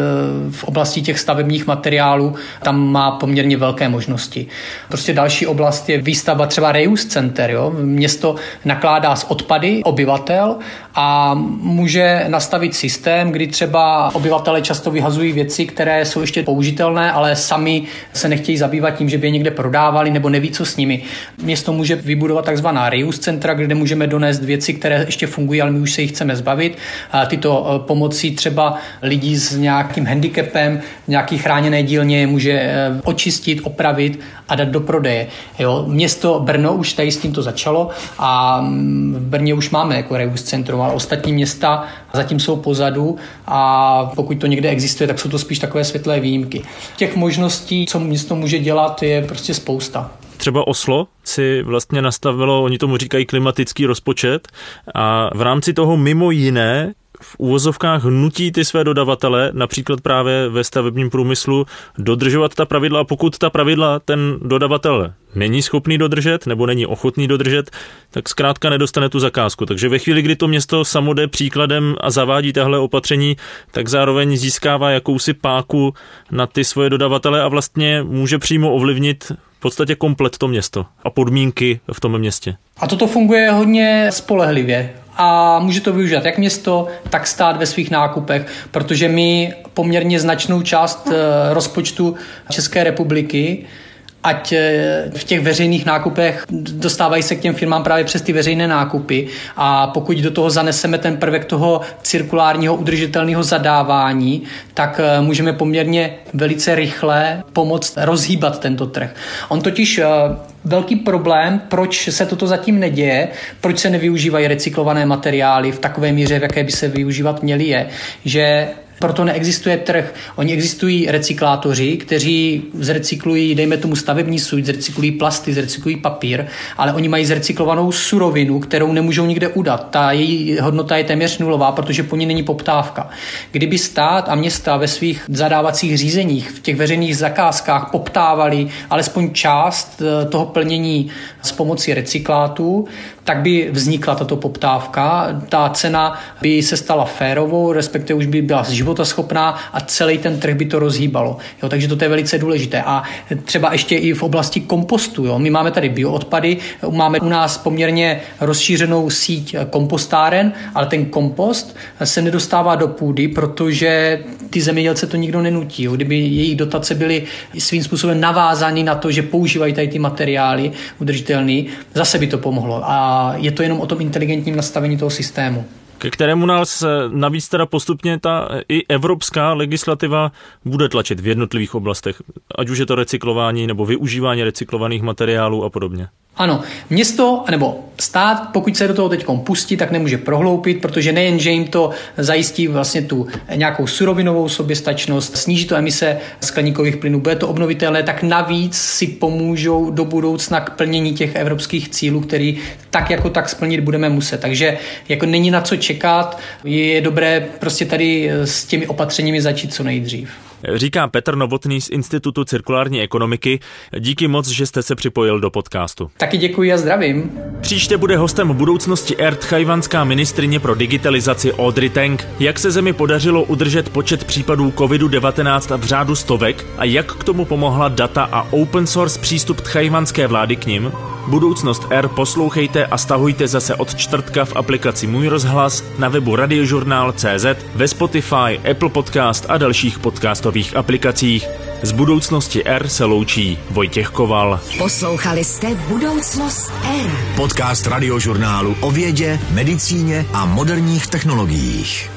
v 0.51 0.65
oblasti 0.65 1.03
těch 1.03 1.19
stavebních 1.19 1.67
materiálů, 1.67 2.35
tam 2.63 2.93
má 2.93 3.11
poměrně 3.11 3.57
velké 3.57 3.89
možnosti. 3.89 4.47
Prostě 4.89 5.13
další 5.13 5.47
oblast 5.47 5.89
je 5.89 5.99
výstava 5.99 6.47
třeba 6.47 6.73
reuse 6.73 7.09
center. 7.09 7.51
Jo? 7.51 7.71
Město 7.81 8.37
nakládá 8.65 9.17
s 9.17 9.31
odpady 9.31 9.83
obyvatel 9.85 10.57
a 10.99 11.35
může 11.61 12.25
nastavit 12.29 12.75
systém, 12.75 13.33
kdy 13.33 13.47
třeba 13.47 14.15
obyvatele 14.15 14.63
často 14.63 14.91
vyhazují 14.91 15.33
věci, 15.33 15.67
které 15.67 16.05
jsou 16.05 16.21
ještě 16.21 16.43
použitelné, 16.43 17.13
ale 17.13 17.37
sami 17.37 17.83
se 18.13 18.29
nechtějí 18.29 18.59
zabývat 18.59 18.91
tím, 18.91 19.09
že 19.09 19.19
by 19.19 19.27
je 19.27 19.31
někde 19.31 19.51
prodávali 19.51 20.11
nebo 20.11 20.29
neví, 20.29 20.51
co 20.51 20.65
s 20.65 20.77
nimi. 20.77 21.03
Město 21.43 21.73
může 21.73 21.97
vybudovat 21.97 22.45
takzvaná 22.45 22.91
reuse 22.91 23.21
centra, 23.21 23.55
kde 23.55 23.75
můžeme 23.75 24.07
donést 24.07 24.43
věci, 24.43 24.75
které 24.75 25.05
ještě 25.07 25.27
fungují, 25.27 25.63
ale 25.63 25.71
my 25.71 25.79
už 25.79 25.93
se 25.93 26.03
jich 26.03 26.11
chceme 26.11 26.37
zbavit. 26.37 26.79
A 27.13 27.27
tyto 27.27 27.67
e, 27.67 27.87
pomocí 27.87 28.35
třeba 28.35 28.75
lidí 29.03 29.37
s 29.37 29.57
nějakým 29.57 30.07
handicapem, 30.07 30.81
nějaký 31.09 31.39
chráněné 31.39 31.83
dílně 31.83 32.27
může 32.27 32.53
e, 32.53 33.01
očistit, 33.05 33.61
opravit 33.63 34.21
a 34.49 34.55
dát 34.55 34.69
do 34.69 34.81
prodeje. 34.81 35.27
Jo? 35.59 35.85
Město 35.89 36.41
Brno 36.41 36.75
už 36.75 36.93
tady 36.93 37.13
s 37.13 37.19
tímto 37.19 37.43
začalo 37.43 37.89
a 38.19 38.61
mm, 38.61 39.15
v 39.19 39.21
Brně 39.21 39.55
už 39.55 39.71
máme 39.71 39.97
jako 39.97 40.17
reuse 40.17 40.45
centrum, 40.45 40.81
ale 40.81 40.95
ostatní 40.95 41.33
města 41.33 41.85
zatím 42.13 42.41
jsou 42.41 42.57
pozadu 42.57 43.17
a 43.47 44.11
pokud 44.15 44.39
to 44.39 44.47
někde 44.47 44.69
existuje, 44.69 45.07
tak 45.07 45.19
jsou 45.19 45.29
to 45.29 45.39
spíš 45.39 45.59
takové 45.59 45.85
světlé 45.85 46.21
výjimky. 46.21 46.63
Těch 46.97 47.17
možností, 47.17 47.87
co 47.87 48.01
město 48.01 48.37
může 48.37 48.59
dělat, 48.59 49.03
je 49.03 49.23
prostě 49.23 49.55
spousta 49.55 50.11
třeba 50.37 50.67
Oslo 50.67 51.07
si 51.25 51.63
vlastně 51.63 52.03
nastavilo, 52.03 52.63
oni 52.63 52.79
tomu 52.79 52.97
říkají 52.97 53.27
klimatický 53.27 53.87
rozpočet 53.87 54.49
a 54.95 55.31
v 55.35 55.43
rámci 55.43 55.73
toho 55.73 55.97
mimo 55.97 56.31
jiné 56.31 56.95
v 57.21 57.37
úvozovkách 57.39 58.05
nutí 58.05 58.53
ty 58.53 58.65
své 58.65 58.85
dodavatele, 58.85 59.51
například 59.53 60.01
právě 60.01 60.49
ve 60.49 60.65
stavebním 60.65 61.11
průmyslu, 61.11 61.67
dodržovat 61.99 62.55
ta 62.55 62.65
pravidla 62.65 63.01
a 63.01 63.05
pokud 63.05 63.39
ta 63.39 63.51
pravidla 63.51 63.99
ten 63.99 64.39
dodavatel 64.43 65.13
není 65.37 65.63
schopný 65.63 65.99
dodržet 65.99 66.47
nebo 66.47 66.67
není 66.67 66.87
ochotný 66.87 67.29
dodržet, 67.29 67.71
tak 68.11 68.29
zkrátka 68.29 68.71
nedostane 68.71 69.09
tu 69.09 69.21
zakázku. 69.21 69.67
Takže 69.67 69.89
ve 69.89 69.99
chvíli, 69.99 70.23
kdy 70.23 70.37
to 70.37 70.49
město 70.49 70.85
samo 70.85 71.15
jde 71.15 71.29
příkladem 71.29 71.97
a 72.01 72.11
zavádí 72.11 72.53
tahle 72.53 72.79
opatření, 72.79 73.37
tak 73.71 73.89
zároveň 73.89 74.37
získává 74.37 74.91
jakousi 74.91 75.35
páku 75.35 75.95
na 76.31 76.47
ty 76.47 76.65
svoje 76.65 76.91
dodavatele 76.91 77.43
a 77.43 77.49
vlastně 77.49 78.03
může 78.03 78.39
přímo 78.39 78.75
ovlivnit 78.75 79.33
v 79.59 79.61
podstatě 79.61 79.95
komplet 79.95 80.39
to 80.39 80.49
město 80.49 80.87
a 81.05 81.11
podmínky 81.11 81.81
v 81.93 82.01
tom 82.01 82.19
městě. 82.19 82.57
A 82.77 82.87
toto 82.87 83.07
funguje 83.07 83.51
hodně 83.51 84.09
spolehlivě 84.11 84.95
a 85.17 85.59
může 85.59 85.81
to 85.81 85.93
využít 85.93 86.25
jak 86.25 86.39
město, 86.39 86.87
tak 87.11 87.27
stát 87.27 87.57
ve 87.57 87.67
svých 87.67 87.91
nákupech, 87.91 88.47
protože 88.71 89.09
my 89.09 89.55
poměrně 89.75 90.21
značnou 90.21 90.63
část 90.63 91.09
eh, 91.11 91.15
rozpočtu 91.55 92.15
České 92.51 92.85
republiky 92.85 93.67
ať 94.27 94.53
eh, 94.53 95.11
v 95.17 95.25
těch 95.25 95.41
veřejných 95.41 95.87
nákupech 95.87 96.45
dostávají 96.51 97.23
se 97.23 97.37
k 97.37 97.41
těm 97.41 97.55
firmám 97.55 97.83
právě 97.83 98.05
přes 98.05 98.23
ty 98.23 98.33
veřejné 98.33 98.69
nákupy 98.69 99.29
a 99.57 99.87
pokud 99.87 100.17
do 100.17 100.31
toho 100.31 100.51
zaneseme 100.51 100.99
ten 100.99 101.17
prvek 101.17 101.45
toho 101.45 101.81
cirkulárního 102.03 102.75
udržitelného 102.75 103.43
zadávání, 103.43 104.43
tak 104.75 105.01
eh, 105.05 105.21
můžeme 105.21 105.53
poměrně 105.53 106.15
velice 106.35 106.75
rychle 106.75 107.43
pomoct 107.53 107.95
rozhýbat 107.97 108.61
tento 108.61 108.87
trh. 108.87 109.15
On 109.49 109.61
totiž 109.61 110.01
velký 110.65 110.97
problém, 110.97 111.61
proč 111.69 112.09
se 112.09 112.27
toto 112.27 112.47
zatím 112.47 112.81
neděje, 112.81 113.29
proč 113.61 113.79
se 113.79 113.91
nevyužívají 113.91 114.49
recyklované 114.49 115.07
materiály 115.07 115.73
v 115.73 115.79
takové 115.79 116.13
míře, 116.13 116.39
v 116.39 116.43
jaké 116.43 116.65
by 116.65 116.73
se 116.73 116.89
využívat 116.89 117.43
měly, 117.43 117.65
je, 117.65 117.87
že 118.25 118.69
Proto 118.99 119.25
neexistuje 119.25 119.77
trh. 119.77 120.15
Oni 120.37 120.53
existují 120.53 121.07
recyklátoři, 121.11 121.97
kteří 121.97 122.63
zrecyklují, 122.75 123.55
dejme 123.55 123.77
tomu 123.77 123.97
stavební 123.97 124.39
suť, 124.39 124.65
zrecyklují 124.65 125.13
plasty, 125.13 125.53
zrecyklují 125.53 125.97
papír, 125.97 126.45
ale 126.77 126.93
oni 126.93 127.09
mají 127.09 127.27
zrecyklovanou 127.27 127.93
surovinu, 127.93 128.61
kterou 128.61 128.93
nemůžou 128.93 129.27
nikde 129.27 129.49
udat. 129.49 129.91
Ta 129.91 130.13
její 130.13 130.59
hodnota 130.61 130.97
je 130.97 131.05
téměř 131.05 131.39
nulová, 131.39 131.73
protože 131.73 132.03
po 132.03 132.17
ní 132.17 132.27
není 132.27 132.43
poptávka. 132.43 133.11
Kdyby 133.51 133.79
stát 133.79 134.29
a 134.29 134.35
města 134.35 134.77
ve 134.77 134.89
svých 134.89 135.25
zadávacích 135.29 135.99
řízeních, 135.99 136.51
v 136.51 136.61
těch 136.61 136.77
veřejných 136.77 137.17
zakázkách 137.17 137.89
poptávali 137.91 138.69
alespoň 138.91 139.33
část 139.33 140.03
eh, 140.03 140.29
toho 140.29 140.47
plnění 140.47 141.11
s 141.43 141.53
pomocí 141.53 141.95
recyklátů, 141.95 142.87
tak 143.25 143.39
by 143.43 143.69
vznikla 143.73 144.15
tato 144.15 144.37
poptávka, 144.37 145.41
ta 145.49 145.69
cena 145.69 146.19
by 146.43 146.63
se 146.63 146.77
stala 146.77 147.05
férovou, 147.05 147.73
respektive 147.73 148.17
už 148.17 148.27
by 148.27 148.43
byla 148.43 148.63
životaschopná 148.87 149.59
a 149.73 149.81
celý 149.81 150.19
ten 150.19 150.41
trh 150.41 150.55
by 150.55 150.65
to 150.65 150.79
rozhýbalo. 150.79 151.37
Jo, 151.63 151.69
takže 151.69 151.89
to 151.89 152.05
je 152.05 152.09
velice 152.09 152.39
důležité. 152.39 152.83
A 152.83 153.03
třeba 153.45 153.73
ještě 153.73 153.97
i 153.97 154.13
v 154.13 154.23
oblasti 154.23 154.61
kompostu. 154.61 155.27
Jo. 155.27 155.39
My 155.39 155.51
máme 155.51 155.71
tady 155.71 155.89
bioodpady, 155.89 156.57
máme 156.91 157.21
u 157.21 157.29
nás 157.29 157.59
poměrně 157.59 158.21
rozšířenou 158.41 159.11
síť 159.11 159.57
kompostáren, 159.71 160.53
ale 160.75 160.87
ten 160.87 161.07
kompost 161.07 161.77
se 162.05 162.23
nedostává 162.23 162.75
do 162.75 162.89
půdy, 162.89 163.29
protože 163.29 164.21
ty 164.51 164.61
zemědělce 164.61 165.07
to 165.07 165.17
nikdo 165.17 165.43
nenutí. 165.43 165.83
Jo. 165.83 165.97
Kdyby 165.97 166.17
jejich 166.17 166.57
dotace 166.57 166.95
byly 166.95 167.23
svým 167.59 167.83
způsobem 167.83 168.21
navázány 168.21 168.83
na 168.83 168.95
to, 168.95 169.11
že 169.11 169.23
používají 169.23 169.75
tady 169.75 169.89
ty 169.89 169.99
materiály 169.99 170.73
udržitelný, 171.01 171.67
zase 171.95 172.19
by 172.19 172.27
to 172.27 172.39
pomohlo. 172.39 172.81
A 172.85 173.35
je 173.37 173.51
to 173.51 173.63
jenom 173.63 173.81
o 173.81 173.87
tom 173.87 174.01
inteligentním 174.01 174.57
nastavení 174.57 174.97
toho 174.97 175.11
systému 175.11 175.65
ke 175.99 176.11
kterému 176.11 176.47
nás 176.47 176.85
navíc 177.09 177.49
teda 177.49 177.67
postupně 177.67 178.21
ta 178.21 178.49
i 178.69 178.87
evropská 178.89 179.53
legislativa 179.53 180.33
bude 180.65 180.89
tlačit 180.89 181.21
v 181.21 181.27
jednotlivých 181.27 181.75
oblastech, 181.75 182.23
ať 182.59 182.69
už 182.69 182.79
je 182.79 182.87
to 182.87 182.95
recyklování 182.95 183.67
nebo 183.67 183.87
využívání 183.87 184.45
recyklovaných 184.45 185.03
materiálů 185.03 185.65
a 185.65 185.71
podobně. 185.71 186.09
Ano, 186.37 186.61
město 186.91 187.45
nebo 187.51 187.81
stát, 188.01 188.49
pokud 188.53 188.77
se 188.77 188.89
do 188.89 188.95
toho 188.95 189.09
teď 189.09 189.27
pustí, 189.45 189.77
tak 189.77 189.91
nemůže 189.91 190.19
prohloupit, 190.19 190.81
protože 190.81 191.13
nejen, 191.13 191.39
že 191.39 191.51
jim 191.51 191.65
to 191.65 191.91
zajistí 192.17 192.69
vlastně 192.69 193.03
tu 193.03 193.27
nějakou 193.55 193.87
surovinovou 193.87 194.49
soběstačnost, 194.49 195.37
sníží 195.37 195.65
to 195.65 195.77
emise 195.77 196.19
skleníkových 196.41 196.97
plynů, 196.97 197.21
bude 197.21 197.37
to 197.37 197.49
obnovitelné, 197.49 198.03
tak 198.03 198.23
navíc 198.23 198.77
si 198.77 199.07
pomůžou 199.07 199.91
do 199.91 200.05
budoucna 200.05 200.61
k 200.61 200.71
plnění 200.71 201.15
těch 201.15 201.35
evropských 201.35 201.89
cílů, 201.89 202.21
který 202.21 202.59
tak 202.91 203.11
jako 203.11 203.31
tak 203.31 203.49
splnit 203.49 203.81
budeme 203.81 204.09
muset. 204.09 204.41
Takže 204.41 204.79
jako 205.09 205.27
není 205.27 205.51
na 205.51 205.61
co 205.61 205.77
čekat, 205.77 206.39
je 206.65 207.01
dobré 207.01 207.49
prostě 207.61 207.85
tady 207.85 208.31
s 208.45 208.65
těmi 208.65 208.87
opatřeními 208.87 209.43
začít 209.43 209.75
co 209.75 209.83
nejdřív. 209.83 210.31
Říká 210.75 211.09
Petr 211.09 211.37
Novotný 211.37 211.81
z 211.81 211.89
Institutu 211.91 212.45
cirkulární 212.45 213.01
ekonomiky. 213.01 213.61
Díky 213.99 214.29
moc, 214.29 214.49
že 214.49 214.67
jste 214.67 214.83
se 214.83 214.95
připojil 214.95 215.41
do 215.41 215.51
podcastu. 215.51 216.11
Taky 216.17 216.39
děkuji 216.39 216.73
a 216.73 216.79
zdravím. 216.79 217.31
Příště 217.61 217.97
bude 217.97 218.17
hostem 218.17 218.53
budoucnosti 218.55 219.17
ERT 219.17 219.45
chajvanská 219.45 220.05
ministrině 220.05 220.61
pro 220.61 220.75
digitalizaci 220.75 221.53
Audrey 221.53 221.91
Tank. 221.91 222.29
Jak 222.41 222.59
se 222.59 222.71
zemi 222.71 222.93
podařilo 222.93 223.43
udržet 223.45 223.89
počet 223.89 224.25
případů 224.25 224.71
COVID-19 224.71 225.79
v 225.79 225.85
řádu 225.85 226.15
stovek 226.15 226.67
a 226.79 226.85
jak 226.85 227.13
k 227.13 227.25
tomu 227.25 227.45
pomohla 227.45 227.89
data 227.89 228.29
a 228.33 228.53
open 228.53 228.87
source 228.87 229.21
přístup 229.21 229.61
tchajvanské 229.61 230.27
vlády 230.27 230.57
k 230.57 230.67
nim? 230.67 230.93
Budoucnost 231.27 231.87
R 231.91 232.09
poslouchejte 232.09 232.87
a 232.87 232.99
stahujte 232.99 233.49
zase 233.49 233.75
od 233.75 233.95
čtvrtka 233.95 234.45
v 234.45 234.57
aplikaci 234.57 235.07
Můj 235.07 235.29
rozhlas, 235.29 235.85
na 235.99 236.09
webu 236.09 236.37
radiožurnál.cz, 236.37 237.47
ve 237.75 237.89
Spotify, 237.89 238.61
Apple 238.71 238.89
Podcast 238.89 239.47
a 239.49 239.59
dalších 239.59 239.99
podcastových 240.47 240.77
aplikacích. 240.77 241.49
Z 241.83 241.93
budoucnosti 241.93 242.65
R 242.65 242.89
se 242.89 243.05
loučí 243.05 243.59
Vojtěch 243.71 244.09
Koval. 244.09 244.61
Poslouchali 244.79 245.45
jste 245.45 245.75
Budoucnost 245.75 246.73
R. 247.05 247.11
Podcast 247.37 247.87
radiožurnálu 247.87 248.77
o 248.81 248.91
vědě, 248.91 249.41
medicíně 249.51 250.27
a 250.33 250.47
moderních 250.47 251.07
technologiích. 251.07 252.16